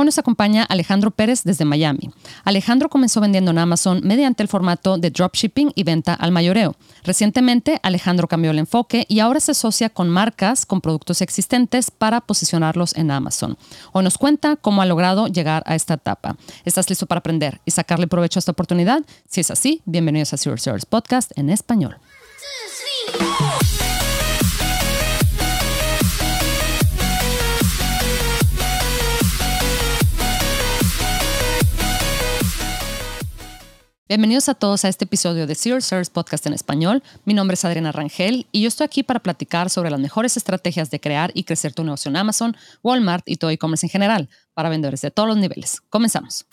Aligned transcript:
Hoy 0.00 0.04
nos 0.04 0.16
acompaña 0.16 0.62
Alejandro 0.62 1.10
Pérez 1.10 1.42
desde 1.42 1.64
Miami. 1.64 2.10
Alejandro 2.44 2.88
comenzó 2.88 3.20
vendiendo 3.20 3.50
en 3.50 3.58
Amazon 3.58 4.00
mediante 4.04 4.44
el 4.44 4.48
formato 4.48 4.96
de 4.96 5.10
dropshipping 5.10 5.72
y 5.74 5.82
venta 5.82 6.14
al 6.14 6.30
mayoreo. 6.30 6.76
Recientemente, 7.02 7.80
Alejandro 7.82 8.28
cambió 8.28 8.52
el 8.52 8.60
enfoque 8.60 9.06
y 9.08 9.18
ahora 9.18 9.40
se 9.40 9.50
asocia 9.50 9.90
con 9.90 10.08
marcas 10.08 10.66
con 10.66 10.80
productos 10.80 11.20
existentes 11.20 11.90
para 11.90 12.20
posicionarlos 12.20 12.94
en 12.94 13.10
Amazon. 13.10 13.58
Hoy 13.90 14.04
nos 14.04 14.18
cuenta 14.18 14.54
cómo 14.54 14.82
ha 14.82 14.86
logrado 14.86 15.26
llegar 15.26 15.64
a 15.66 15.74
esta 15.74 15.94
etapa. 15.94 16.36
¿Estás 16.64 16.88
listo 16.88 17.06
para 17.06 17.18
aprender 17.18 17.60
y 17.64 17.72
sacarle 17.72 18.06
provecho 18.06 18.38
a 18.38 18.42
esta 18.42 18.52
oportunidad? 18.52 19.02
Si 19.28 19.40
es 19.40 19.50
así, 19.50 19.82
bienvenidos 19.84 20.32
a 20.32 20.36
Zero 20.36 20.58
Service 20.58 20.86
Podcast 20.88 21.36
en 21.36 21.50
español. 21.50 21.96
Bienvenidos 34.08 34.48
a 34.48 34.54
todos 34.54 34.86
a 34.86 34.88
este 34.88 35.04
episodio 35.04 35.46
de 35.46 35.54
Zero 35.54 35.82
Service 35.82 36.10
Podcast 36.10 36.46
en 36.46 36.54
español. 36.54 37.02
Mi 37.26 37.34
nombre 37.34 37.56
es 37.56 37.64
Adriana 37.66 37.92
Rangel 37.92 38.46
y 38.52 38.62
yo 38.62 38.68
estoy 38.68 38.86
aquí 38.86 39.02
para 39.02 39.20
platicar 39.20 39.68
sobre 39.68 39.90
las 39.90 40.00
mejores 40.00 40.38
estrategias 40.38 40.90
de 40.90 40.98
crear 40.98 41.30
y 41.34 41.44
crecer 41.44 41.74
tu 41.74 41.84
negocio 41.84 42.08
en 42.08 42.16
Amazon, 42.16 42.56
Walmart 42.82 43.28
y 43.28 43.36
todo 43.36 43.50
e-commerce 43.50 43.84
en 43.84 43.90
general 43.90 44.30
para 44.54 44.70
vendedores 44.70 45.02
de 45.02 45.10
todos 45.10 45.28
los 45.28 45.36
niveles. 45.36 45.82
Comenzamos. 45.90 46.46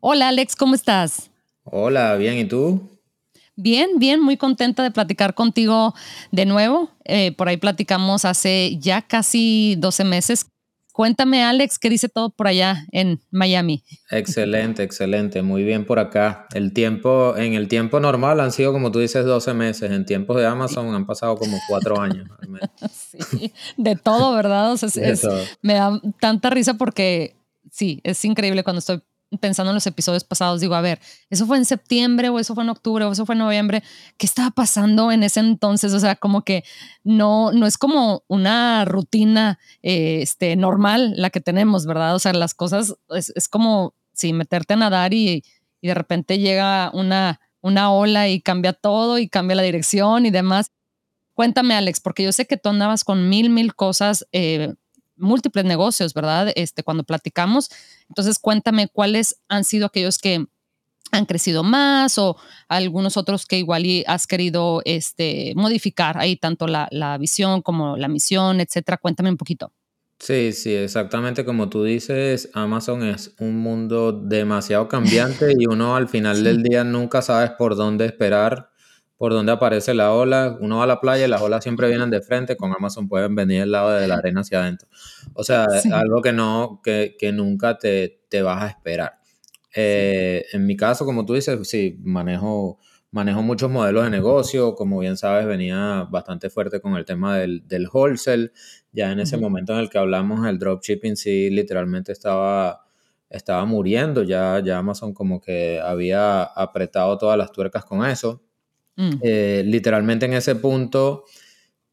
Hola 0.00 0.28
Alex, 0.28 0.56
¿cómo 0.56 0.74
estás? 0.74 1.30
Hola, 1.64 2.16
bien, 2.16 2.38
¿y 2.38 2.46
tú? 2.46 2.80
Bien, 3.54 3.98
bien, 3.98 4.22
muy 4.22 4.38
contenta 4.38 4.82
de 4.82 4.90
platicar 4.90 5.34
contigo 5.34 5.94
de 6.30 6.46
nuevo. 6.46 6.90
Eh, 7.04 7.32
por 7.32 7.48
ahí 7.48 7.58
platicamos 7.58 8.24
hace 8.24 8.78
ya 8.78 9.02
casi 9.02 9.76
12 9.78 10.04
meses 10.04 10.46
Cuéntame, 10.92 11.42
Alex, 11.42 11.78
¿qué 11.78 11.88
dice 11.88 12.08
todo 12.08 12.30
por 12.30 12.46
allá 12.46 12.86
en 12.92 13.20
Miami? 13.30 13.82
Excelente, 14.10 14.82
excelente, 14.82 15.40
muy 15.40 15.64
bien 15.64 15.86
por 15.86 15.98
acá. 15.98 16.46
El 16.54 16.74
tiempo, 16.74 17.34
en 17.36 17.54
el 17.54 17.66
tiempo 17.68 17.98
normal 17.98 18.40
han 18.40 18.52
sido, 18.52 18.72
como 18.72 18.92
tú 18.92 18.98
dices, 18.98 19.24
12 19.24 19.54
meses. 19.54 19.90
En 19.90 20.04
tiempos 20.04 20.36
de 20.36 20.46
Amazon 20.46 20.94
han 20.94 21.06
pasado 21.06 21.36
como 21.36 21.56
cuatro 21.66 21.98
años. 21.98 22.28
sí, 22.92 23.52
de 23.78 23.96
todo, 23.96 24.34
¿verdad? 24.34 24.76
Me 25.62 25.74
da 25.74 25.98
tanta 26.20 26.50
risa 26.50 26.74
porque 26.74 27.36
sí, 27.70 28.00
es 28.04 28.22
increíble 28.26 28.62
cuando 28.62 28.80
estoy 28.80 29.02
pensando 29.40 29.70
en 29.70 29.74
los 29.74 29.86
episodios 29.86 30.24
pasados, 30.24 30.60
digo, 30.60 30.74
a 30.74 30.80
ver, 30.80 31.00
eso 31.30 31.46
fue 31.46 31.56
en 31.56 31.64
septiembre 31.64 32.28
o 32.28 32.38
eso 32.38 32.54
fue 32.54 32.64
en 32.64 32.70
octubre 32.70 33.04
o 33.04 33.12
eso 33.12 33.26
fue 33.26 33.34
en 33.34 33.40
noviembre, 33.40 33.82
¿qué 34.18 34.26
estaba 34.26 34.50
pasando 34.50 35.10
en 35.12 35.22
ese 35.22 35.40
entonces? 35.40 35.92
O 35.92 36.00
sea, 36.00 36.16
como 36.16 36.42
que 36.42 36.64
no, 37.04 37.52
no 37.52 37.66
es 37.66 37.78
como 37.78 38.24
una 38.28 38.84
rutina 38.84 39.58
eh, 39.82 40.20
este, 40.22 40.56
normal 40.56 41.14
la 41.16 41.30
que 41.30 41.40
tenemos, 41.40 41.86
¿verdad? 41.86 42.14
O 42.14 42.18
sea, 42.18 42.32
las 42.32 42.54
cosas 42.54 42.94
es, 43.10 43.48
como, 43.48 43.94
si 44.12 44.32
meterte 44.32 44.74
a 44.74 44.76
nadar 44.76 45.14
y, 45.14 45.44
de 45.80 45.94
repente 45.94 46.38
llega 46.38 46.92
una, 46.94 47.40
una 47.60 47.90
ola 47.90 48.28
y 48.28 48.40
cambia 48.40 48.72
todo 48.72 49.18
y 49.18 49.28
cambia 49.28 49.56
la 49.56 49.62
dirección 49.62 50.26
y 50.26 50.30
demás. 50.30 50.70
Cuéntame, 51.34 51.74
Alex, 51.74 52.00
porque 52.00 52.22
yo 52.22 52.30
sé 52.30 52.46
que 52.46 52.56
tú 52.56 52.68
andabas 52.68 53.02
con 53.02 53.28
mil, 53.28 53.50
mil 53.50 53.74
cosas 53.74 54.24
eh, 54.30 54.74
múltiples 55.22 55.64
negocios, 55.64 56.12
¿verdad? 56.14 56.52
Este, 56.54 56.82
cuando 56.82 57.04
platicamos. 57.04 57.70
Entonces, 58.08 58.38
cuéntame 58.38 58.88
cuáles 58.88 59.40
han 59.48 59.64
sido 59.64 59.86
aquellos 59.86 60.18
que 60.18 60.46
han 61.12 61.26
crecido 61.26 61.62
más 61.62 62.18
o 62.18 62.36
algunos 62.68 63.16
otros 63.16 63.46
que 63.46 63.58
igual 63.58 63.84
has 64.06 64.26
querido 64.26 64.80
este, 64.84 65.52
modificar 65.54 66.18
ahí 66.18 66.36
tanto 66.36 66.66
la, 66.66 66.88
la 66.90 67.18
visión 67.18 67.62
como 67.62 67.96
la 67.96 68.08
misión, 68.08 68.60
etcétera. 68.60 68.96
Cuéntame 68.96 69.30
un 69.30 69.36
poquito. 69.36 69.72
Sí, 70.22 70.52
sí, 70.52 70.72
exactamente 70.72 71.44
como 71.44 71.68
tú 71.68 71.82
dices, 71.82 72.48
Amazon 72.54 73.02
es 73.02 73.34
un 73.40 73.56
mundo 73.58 74.12
demasiado 74.12 74.86
cambiante 74.86 75.52
y 75.58 75.66
uno 75.66 75.96
al 75.96 76.08
final 76.08 76.44
del 76.44 76.62
día 76.62 76.84
nunca 76.84 77.22
sabes 77.22 77.50
por 77.58 77.74
dónde 77.74 78.06
esperar 78.06 78.71
por 79.22 79.32
donde 79.32 79.52
aparece 79.52 79.94
la 79.94 80.12
ola. 80.12 80.58
Uno 80.58 80.78
va 80.78 80.82
a 80.82 80.86
la 80.88 80.98
playa 80.98 81.26
y 81.26 81.28
las 81.28 81.40
olas 81.40 81.62
siempre 81.62 81.86
vienen 81.86 82.10
de 82.10 82.22
frente. 82.22 82.56
Con 82.56 82.72
Amazon 82.72 83.06
pueden 83.06 83.36
venir 83.36 83.60
del 83.60 83.70
lado 83.70 83.90
de 83.92 84.08
la 84.08 84.16
arena 84.16 84.40
hacia 84.40 84.60
adentro. 84.60 84.88
O 85.34 85.44
sea, 85.44 85.68
algo 85.92 86.20
que 86.22 86.32
no, 86.32 86.80
que, 86.82 87.14
que 87.16 87.30
nunca 87.30 87.78
te, 87.78 88.24
te, 88.28 88.42
vas 88.42 88.64
a 88.64 88.66
esperar. 88.66 89.20
Eh, 89.76 90.44
en 90.52 90.66
mi 90.66 90.76
caso, 90.76 91.04
como 91.04 91.24
tú 91.24 91.34
dices, 91.34 91.56
sí, 91.68 92.00
manejo, 92.02 92.80
manejo 93.12 93.42
muchos 93.42 93.70
modelos 93.70 94.02
de 94.02 94.10
negocio. 94.10 94.74
Como 94.74 94.98
bien 94.98 95.16
sabes, 95.16 95.46
venía 95.46 96.04
bastante 96.10 96.50
fuerte 96.50 96.80
con 96.80 96.96
el 96.96 97.04
tema 97.04 97.38
del, 97.38 97.62
del 97.68 97.86
wholesale. 97.92 98.50
Ya 98.90 99.12
en 99.12 99.20
ese 99.20 99.36
momento 99.36 99.72
en 99.72 99.78
el 99.78 99.88
que 99.88 99.98
hablamos, 99.98 100.44
el 100.48 100.58
dropshipping 100.58 101.14
sí 101.14 101.48
literalmente 101.48 102.10
estaba 102.10 102.80
estaba 103.30 103.64
muriendo, 103.66 104.24
ya, 104.24 104.60
ya 104.62 104.78
Amazon 104.78 105.14
como 105.14 105.40
que 105.40 105.80
había 105.80 106.42
apretado 106.42 107.16
todas 107.18 107.38
las 107.38 107.52
tuercas 107.52 107.84
con 107.84 108.04
eso. 108.04 108.42
Mm. 108.96 109.12
Eh, 109.22 109.62
literalmente 109.66 110.26
en 110.26 110.34
ese 110.34 110.54
punto, 110.54 111.24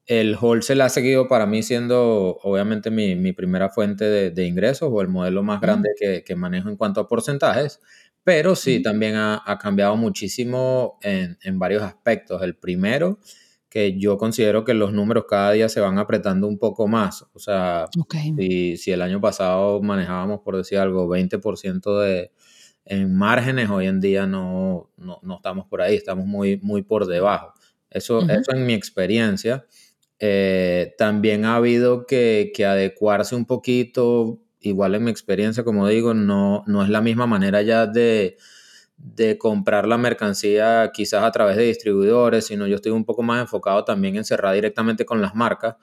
el 0.06 0.36
wholesale 0.36 0.84
ha 0.84 0.90
seguido 0.90 1.28
para 1.28 1.46
mí 1.46 1.62
siendo 1.62 2.40
obviamente 2.42 2.90
mi, 2.90 3.32
primera 3.34 3.70
fuente 3.70 4.32
de, 4.32 4.46
ingresos 4.46 4.90
o 4.92 5.02
el 5.02 5.08
modelo 5.08 5.44
más 5.44 5.62
grande 5.62 5.90
que, 6.26 6.36
manejo 6.36 6.68
en 6.68 6.78
cuanto 6.78 7.00
a 7.00 7.08
porcentajes, 7.08 7.80
pero 8.24 8.56
sí, 8.56 8.82
también 8.82 9.16
ha, 9.16 9.58
cambiado 9.62 9.96
muchísimo 9.96 10.98
en, 11.04 11.60
varios 11.60 11.84
aspectos. 11.84 12.42
El 12.42 12.56
primero, 12.56 13.20
que 13.70 14.00
yo 14.00 14.18
considero 14.18 14.64
que 14.64 14.74
los 14.74 14.94
números 14.94 15.26
cada 15.30 15.52
día 15.52 15.70
se 15.70 15.80
van 15.80 16.00
apretando 16.00 16.48
un 16.48 16.58
poco 16.58 16.88
más. 16.88 17.26
O 17.34 17.40
sea, 17.40 17.86
si, 18.36 18.78
si, 18.78 18.92
el 18.92 19.04
año 19.04 19.22
pasado 19.22 19.80
manejábamos, 19.82 20.42
por 20.42 20.58
decir 20.58 20.80
algo, 20.80 21.08
20% 21.08 22.00
de, 22.00 22.32
en 22.90 23.16
márgenes 23.16 23.70
hoy 23.70 23.86
en 23.86 24.02
día 24.02 24.26
no, 24.26 24.90
no, 24.98 25.36
estamos 25.36 25.68
por 25.68 25.82
ahí, 25.82 25.96
estamos 25.96 26.26
muy, 26.26 26.58
muy 26.58 26.82
por 26.82 27.06
debajo. 27.06 27.54
Eso, 27.92 28.28
eso 28.28 28.52
en 28.52 28.66
mi 28.66 28.74
experiencia. 28.74 29.66
Eh, 30.20 30.96
también 30.98 31.46
ha 31.46 31.56
habido 31.56 32.08
que, 32.08 32.52
que, 32.54 32.66
adecuarse 32.66 33.36
un 33.36 33.46
poquito, 33.46 34.42
igual 34.60 34.96
en 34.96 35.04
mi 35.04 35.12
experiencia, 35.12 35.64
como 35.64 35.88
digo, 35.88 36.16
no, 36.16 36.64
no 36.66 36.84
es 36.84 36.90
la 36.90 37.02
misma 37.02 37.28
manera 37.28 37.62
ya 37.62 37.86
de, 37.86 38.38
de 38.98 39.38
comprar 39.38 39.88
la 39.88 40.00
mercancía 40.00 40.90
quizás 40.92 41.24
a 41.24 41.32
través 41.32 41.58
de 41.58 41.66
distribuidores, 41.66 42.48
sino 42.48 42.66
yo 42.66 42.76
estoy 42.76 42.92
un 42.92 43.06
poco 43.06 43.22
más 43.22 43.40
enfocado 43.40 43.86
también 43.86 44.16
en 44.16 44.26
cerrar 44.26 44.56
directamente 44.56 45.06
con 45.06 45.22
las 45.22 45.36
marcas 45.36 45.76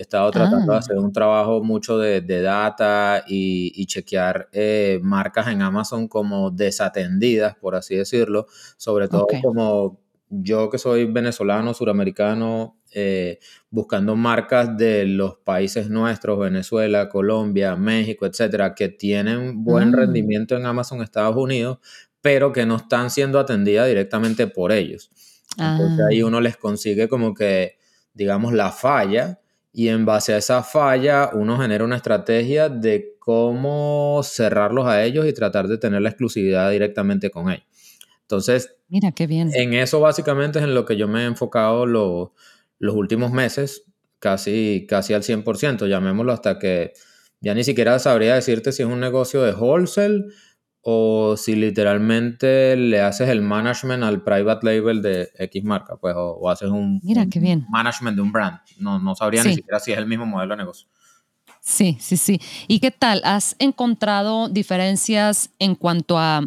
He 0.00 0.04
estado 0.04 0.30
tratando 0.30 0.72
de 0.72 0.76
ah. 0.76 0.78
hacer 0.78 0.96
un 0.96 1.12
trabajo 1.12 1.62
mucho 1.62 1.98
de, 1.98 2.22
data 2.22 3.22
y, 3.28 3.84
chequear 3.84 4.48
eh, 4.50 4.98
marcas 5.02 5.48
en 5.48 5.60
Amazon 5.60 6.08
como 6.08 6.50
desatendidas, 6.50 7.54
por 7.56 7.74
así 7.74 7.96
decirlo, 7.96 8.46
sobre 8.78 9.08
todo 9.08 9.26
como 9.42 10.00
yo 10.30 10.70
que 10.70 10.78
soy 10.78 11.04
venezolano, 11.04 11.74
suramericano, 11.74 12.78
eh, 12.94 13.40
buscando 13.68 14.16
marcas 14.16 14.74
de 14.74 15.04
los 15.04 15.34
países 15.36 15.90
nuestros, 15.90 16.38
Venezuela, 16.38 17.10
Colombia, 17.10 17.76
México, 17.76 18.24
etcétera, 18.24 18.74
que 18.74 18.88
tienen 18.88 19.62
buen 19.64 19.90
mm. 19.90 19.94
rendimiento 19.96 20.56
en 20.56 20.64
Amazon 20.64 21.02
Estados 21.02 21.36
Unidos, 21.36 21.76
pero 22.22 22.54
que 22.54 22.64
no 22.64 22.76
están 22.76 23.10
siendo 23.10 23.38
atendidas 23.38 23.86
directamente 23.86 24.46
por 24.46 24.72
ellos. 24.72 25.10
Entonces 25.58 26.06
ahí 26.08 26.22
ah. 26.22 26.26
uno 26.26 26.40
les 26.40 26.56
consigue 26.56 27.06
como 27.06 27.34
que, 27.34 27.76
digamos, 28.14 28.54
la 28.54 28.70
falla 28.70 29.40
y 29.72 29.88
en 29.88 30.04
base 30.04 30.34
a 30.34 30.38
esa 30.38 30.62
falla 30.62 31.30
uno 31.32 31.58
genera 31.58 31.84
una 31.84 31.96
estrategia 31.96 32.68
de 32.68 33.16
cómo 33.18 34.20
cerrarlos 34.24 34.86
a 34.86 35.04
ellos 35.04 35.26
y 35.26 35.32
tratar 35.32 35.68
de 35.68 35.78
tener 35.78 36.02
la 36.02 36.08
exclusividad 36.08 36.70
directamente 36.70 37.30
con 37.30 37.50
ellos. 37.50 37.66
Entonces, 38.22 38.76
mira 38.88 39.12
qué 39.12 39.26
bien. 39.26 39.50
En 39.54 39.74
eso 39.74 40.00
básicamente 40.00 40.58
es 40.58 40.64
en 40.64 40.74
lo 40.74 40.84
que 40.84 40.96
yo 40.96 41.08
me 41.08 41.22
he 41.22 41.26
enfocado 41.26 41.86
los 41.86 42.30
últimos 42.80 43.32
meses, 43.32 43.84
casi, 44.18 44.86
casi 44.88 45.14
al 45.14 45.22
100%, 45.22 45.86
llamémoslo 45.86 46.32
hasta 46.32 46.58
que 46.58 46.92
ya 47.40 47.54
ni 47.54 47.64
siquiera 47.64 47.98
sabría 47.98 48.34
decirte 48.34 48.72
si 48.72 48.82
es 48.82 48.88
un 48.88 49.00
negocio 49.00 49.42
de 49.42 49.52
wholesale 49.52 50.26
o 50.82 51.36
si 51.36 51.54
literalmente 51.54 52.76
le 52.76 53.00
haces 53.00 53.28
el 53.28 53.42
management 53.42 54.02
al 54.02 54.22
private 54.22 54.66
label 54.66 55.02
de 55.02 55.28
X 55.38 55.62
marca, 55.64 55.96
pues, 55.96 56.14
o, 56.16 56.48
haces 56.48 56.70
un, 56.70 57.00
Mira, 57.02 57.26
qué 57.26 57.38
bien. 57.40 57.66
management 57.68 58.16
de 58.16 58.22
un 58.22 58.32
brand. 58.32 58.58
No, 58.78 58.98
no 58.98 59.14
sabría 59.14 59.44
ni 59.44 59.54
siquiera 59.54 59.78
si 59.78 59.92
es 59.92 59.98
el 59.98 60.06
mismo 60.06 60.26
modelo 60.26 60.54
de 60.54 60.58
negocio. 60.58 60.88
Sí, 61.60 61.98
sí, 62.00 62.16
sí. 62.16 62.40
¿Y 62.68 62.80
qué 62.80 62.90
tal? 62.90 63.20
¿Has 63.24 63.54
encontrado 63.58 64.48
diferencias 64.48 65.50
en 65.58 65.74
cuanto 65.74 66.18
a 66.18 66.42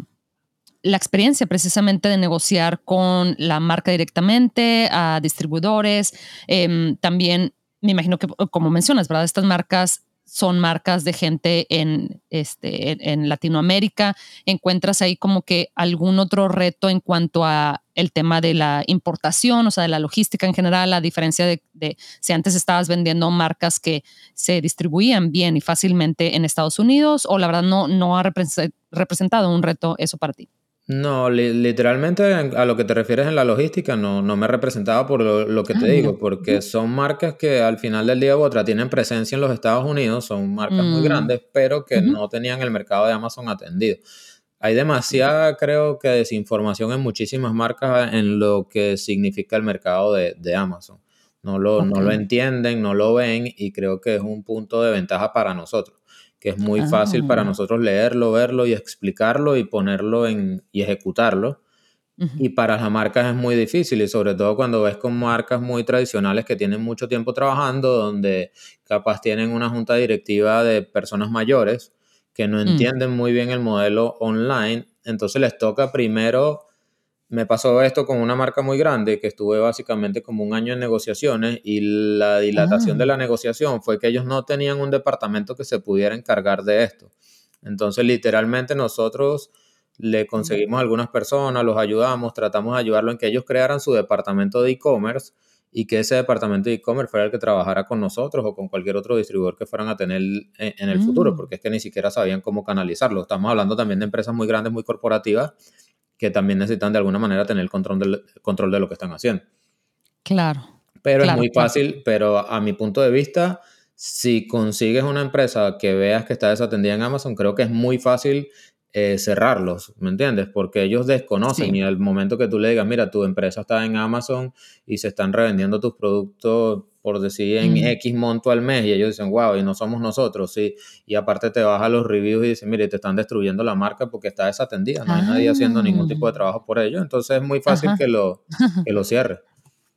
la 0.82 0.96
experiencia 0.96 1.46
precisamente 1.46 2.08
de 2.08 2.18
negociar 2.18 2.82
con 2.84 3.36
la 3.38 3.60
marca 3.60 3.92
directamente, 3.92 4.88
a 4.90 5.20
distribuidores? 5.22 6.12
Em, 6.48 6.96
también 6.96 7.54
me 7.80 7.92
imagino 7.92 8.18
que, 8.18 8.26
como 8.50 8.70
mencionas, 8.70 9.06
¿verdad? 9.08 9.24
Estas 9.24 9.44
marcas 9.44 10.04
son 10.24 10.58
marcas 10.58 11.04
de 11.04 11.12
gente 11.12 11.66
en, 11.68 12.22
este, 12.30 13.12
en, 13.12 13.28
Latinoamérica. 13.28 14.16
¿Encuentras 14.46 15.02
ahí 15.02 15.16
como 15.16 15.42
que 15.42 15.68
algún 15.74 16.18
otro 16.18 16.48
reto 16.48 16.88
en 16.88 17.00
cuanto 17.00 17.44
a 17.44 17.82
el 17.94 18.10
tema 18.10 18.40
de 18.40 18.54
la 18.54 18.82
importación, 18.86 19.66
o 19.66 19.70
sea, 19.70 19.82
de 19.82 19.88
la 19.88 19.98
logística 19.98 20.46
en 20.46 20.54
general, 20.54 20.92
a 20.92 21.00
diferencia 21.00 21.46
de, 21.46 21.62
de 21.72 21.96
si 22.20 22.32
antes 22.32 22.54
estabas 22.54 22.88
vendiendo 22.88 23.30
marcas 23.30 23.78
que 23.78 24.02
se 24.34 24.60
distribuían 24.60 25.30
bien 25.30 25.56
y 25.56 25.60
fácilmente 25.60 26.34
en 26.34 26.44
Estados 26.44 26.78
Unidos, 26.78 27.26
o 27.28 27.38
la 27.38 27.46
verdad 27.46 27.62
no, 27.62 27.86
no 27.86 28.18
ha 28.18 28.22
representado 28.90 29.54
un 29.54 29.62
reto 29.62 29.94
eso 29.98 30.18
para 30.18 30.32
ti? 30.32 30.48
No, 30.86 31.30
literalmente 31.30 32.34
a 32.34 32.64
lo 32.66 32.76
que 32.76 32.84
te 32.84 32.92
refieres 32.92 33.26
en 33.26 33.34
la 33.34 33.44
logística 33.44 33.96
no, 33.96 34.20
no 34.20 34.36
me 34.36 34.46
representaba 34.46 35.06
por 35.06 35.22
lo, 35.22 35.64
que 35.64 35.72
te 35.72 35.86
ah, 35.86 35.88
digo, 35.88 36.18
porque 36.18 36.60
son 36.60 36.90
marcas 36.90 37.36
que 37.36 37.62
al 37.62 37.78
final 37.78 38.06
del 38.06 38.20
día 38.20 38.36
u 38.36 38.42
otra 38.42 38.66
tienen 38.66 38.90
presencia 38.90 39.34
en 39.34 39.40
los 39.40 39.50
Estados 39.50 39.86
Unidos, 39.86 40.26
son 40.26 40.54
marcas 40.54 40.84
muy 40.84 41.00
mm. 41.00 41.04
grandes, 41.04 41.40
pero 41.52 41.86
que 41.86 42.02
no 42.02 42.28
tenían 42.28 42.60
el 42.60 42.70
mercado 42.70 43.06
de 43.06 43.14
Amazon 43.14 43.48
atendido. 43.48 43.96
Hay 44.60 44.74
demasiada, 44.74 45.56
creo 45.56 45.98
que, 45.98 46.08
desinformación 46.08 46.92
en 46.92 47.00
muchísimas 47.00 47.54
marcas 47.54 48.12
en 48.12 48.38
lo 48.38 48.68
que 48.68 48.98
significa 48.98 49.56
el 49.56 49.62
mercado 49.62 50.12
de, 50.12 50.54
Amazon. 50.54 50.98
No 51.42 51.58
lo, 51.58 51.82
no 51.84 52.02
lo 52.02 52.12
entienden, 52.12 52.82
no 52.82 52.92
lo 52.92 53.14
ven 53.14 53.46
y 53.46 53.72
creo 53.72 54.02
que 54.02 54.16
es 54.16 54.22
un 54.22 54.42
punto 54.44 54.82
de 54.82 54.90
ventaja 54.90 55.32
para 55.32 55.54
nosotros 55.54 56.03
que 56.44 56.50
es 56.50 56.58
muy 56.58 56.82
fácil 56.82 57.26
para 57.26 57.40
ah. 57.40 57.44
nosotros 57.46 57.80
leerlo, 57.80 58.30
verlo 58.30 58.66
y 58.66 58.74
explicarlo 58.74 59.56
y 59.56 59.64
ponerlo 59.64 60.26
en, 60.26 60.62
y 60.72 60.82
ejecutarlo. 60.82 61.62
Y 62.38 62.50
para 62.50 62.76
las 62.76 62.90
marcas 62.90 63.28
es 63.28 63.34
muy 63.34 63.56
difícil 63.56 64.02
y 64.02 64.08
sobre 64.08 64.34
todo 64.34 64.54
cuando 64.54 64.82
ves 64.82 64.98
con 64.98 65.18
marcas 65.18 65.62
muy 65.62 65.84
tradicionales 65.84 66.44
que 66.44 66.54
tienen 66.54 66.82
mucho 66.82 67.08
tiempo 67.08 67.32
trabajando, 67.32 67.96
donde 67.96 68.52
capaz 68.84 69.22
tienen 69.22 69.52
una 69.52 69.70
junta 69.70 69.94
directiva 69.94 70.62
de 70.62 70.82
personas 70.82 71.30
mayores 71.30 71.94
que 72.34 72.46
no 72.46 72.58
mm. 72.58 72.68
entienden 72.68 73.10
muy 73.12 73.32
bien 73.32 73.48
el 73.50 73.60
modelo 73.60 74.16
online, 74.20 74.86
entonces 75.02 75.40
les 75.40 75.56
toca 75.56 75.92
primero 75.92 76.66
me 77.28 77.46
pasó 77.46 77.82
esto 77.82 78.06
con 78.06 78.18
una 78.18 78.36
marca 78.36 78.62
muy 78.62 78.78
grande 78.78 79.18
que 79.18 79.26
estuve 79.26 79.58
básicamente 79.58 80.22
como 80.22 80.44
un 80.44 80.54
año 80.54 80.74
en 80.74 80.80
negociaciones 80.80 81.60
y 81.64 81.80
la 82.18 82.38
dilatación 82.40 82.98
de 82.98 83.04
ah. 83.04 83.08
la 83.08 83.16
negociación 83.16 83.82
fue 83.82 83.98
que 83.98 84.08
ellos 84.08 84.24
no 84.24 84.44
tenían 84.44 84.80
un 84.80 84.90
departamento 84.90 85.56
que 85.56 85.64
se 85.64 85.80
pudiera 85.80 86.14
encargar 86.14 86.62
de 86.64 86.84
esto. 86.84 87.10
Entonces, 87.62 88.04
literalmente 88.04 88.74
nosotros 88.74 89.50
le 89.96 90.26
conseguimos 90.26 90.78
a 90.78 90.80
algunas 90.80 91.08
personas, 91.08 91.64
los 91.64 91.78
ayudamos, 91.78 92.34
tratamos 92.34 92.74
de 92.74 92.80
ayudarlo 92.80 93.12
en 93.12 93.18
que 93.18 93.26
ellos 93.26 93.44
crearan 93.44 93.80
su 93.80 93.92
departamento 93.92 94.62
de 94.62 94.72
e-commerce 94.72 95.32
y 95.76 95.86
que 95.86 96.00
ese 96.00 96.14
departamento 96.14 96.68
de 96.68 96.76
e-commerce 96.76 97.10
fuera 97.10 97.26
el 97.26 97.32
que 97.32 97.38
trabajara 97.38 97.86
con 97.86 98.00
nosotros 98.00 98.44
o 98.46 98.54
con 98.54 98.68
cualquier 98.68 98.96
otro 98.96 99.16
distribuidor 99.16 99.56
que 99.56 99.66
fueran 99.66 99.88
a 99.88 99.96
tener 99.96 100.20
en, 100.58 100.88
el 100.88 101.00
futuro, 101.00 101.32
mm. 101.32 101.36
porque 101.36 101.56
es 101.56 101.60
que 101.60 101.70
ni 101.70 101.80
siquiera 101.80 102.10
sabían 102.10 102.40
cómo 102.40 102.64
canalizarlo. 102.64 103.22
Estamos 103.22 103.50
hablando 103.50 103.74
también 103.74 103.98
de 103.98 104.04
empresas 104.04 104.34
muy 104.34 104.46
grandes, 104.46 104.72
muy 104.72 104.84
corporativas, 104.84 105.52
que 106.16 106.30
también 106.30 106.58
necesitan 106.58 106.92
de 106.92 106.98
alguna 106.98 107.18
manera 107.18 107.44
tener 107.44 107.68
control 107.68 107.98
de, 107.98 108.22
control 108.42 108.70
de 108.70 108.80
lo 108.80 108.88
que 108.88 108.94
están 108.94 109.12
haciendo. 109.12 109.42
Claro. 110.22 110.74
Pero 111.02 111.24
es 111.24 111.36
muy 111.36 111.50
fácil, 111.52 112.02
pero 112.04 112.38
a 112.38 112.60
mi 112.60 112.72
punto 112.72 113.02
de 113.02 113.10
vista, 113.10 113.60
si 113.94 114.46
consigues 114.46 115.02
una 115.02 115.20
empresa 115.20 115.76
que 115.78 115.94
veas 115.94 116.24
que 116.24 116.32
está 116.32 116.48
desatendida 116.48 116.94
en 116.94 117.02
Amazon, 117.02 117.34
creo 117.34 117.54
que 117.54 117.62
es 117.62 117.70
muy 117.70 117.98
fácil 117.98 118.48
eh, 118.96 119.18
cerrarlos, 119.18 119.92
¿me 119.98 120.08
entiendes? 120.08 120.46
Porque 120.46 120.82
ellos 120.82 121.06
desconocen 121.06 121.74
y 121.74 121.82
al 121.82 121.98
momento 121.98 122.38
que 122.38 122.48
tú 122.48 122.58
le 122.58 122.70
digas, 122.70 122.86
mira, 122.86 123.10
tu 123.10 123.24
empresa 123.24 123.62
está 123.62 123.84
en 123.84 123.96
Amazon 123.96 124.54
y 124.86 124.98
se 124.98 125.08
están 125.08 125.32
revendiendo 125.32 125.80
tus 125.80 125.94
productos 125.94 126.84
por 127.04 127.20
decir 127.20 127.58
en 127.58 127.76
X 127.76 128.14
monto 128.14 128.50
al 128.50 128.62
mes 128.62 128.86
y 128.86 128.92
ellos 128.92 129.10
dicen, 129.10 129.30
wow, 129.30 129.56
y 129.56 129.62
no 129.62 129.74
somos 129.74 130.00
nosotros, 130.00 130.54
sí. 130.54 130.74
Y 131.04 131.16
aparte 131.16 131.50
te 131.50 131.62
vas 131.62 131.82
a 131.82 131.90
los 131.90 132.06
reviews 132.06 132.46
y 132.46 132.48
dicen, 132.48 132.70
mire, 132.70 132.88
te 132.88 132.96
están 132.96 133.14
destruyendo 133.14 133.62
la 133.62 133.74
marca 133.74 134.08
porque 134.08 134.28
está 134.28 134.46
desatendida, 134.46 135.04
no 135.04 135.12
hay 135.12 135.20
nadie 135.20 135.50
haciendo 135.50 135.82
ningún 135.82 136.08
tipo 136.08 136.24
de 136.24 136.30
ah. 136.30 136.32
trabajo 136.32 136.64
por 136.64 136.78
ello. 136.78 137.02
Entonces 137.02 137.36
es 137.36 137.46
muy 137.46 137.60
fácil 137.60 137.90
que 137.98 138.08
lo, 138.08 138.46
que 138.86 138.90
lo 138.94 139.04
cierre. 139.04 139.40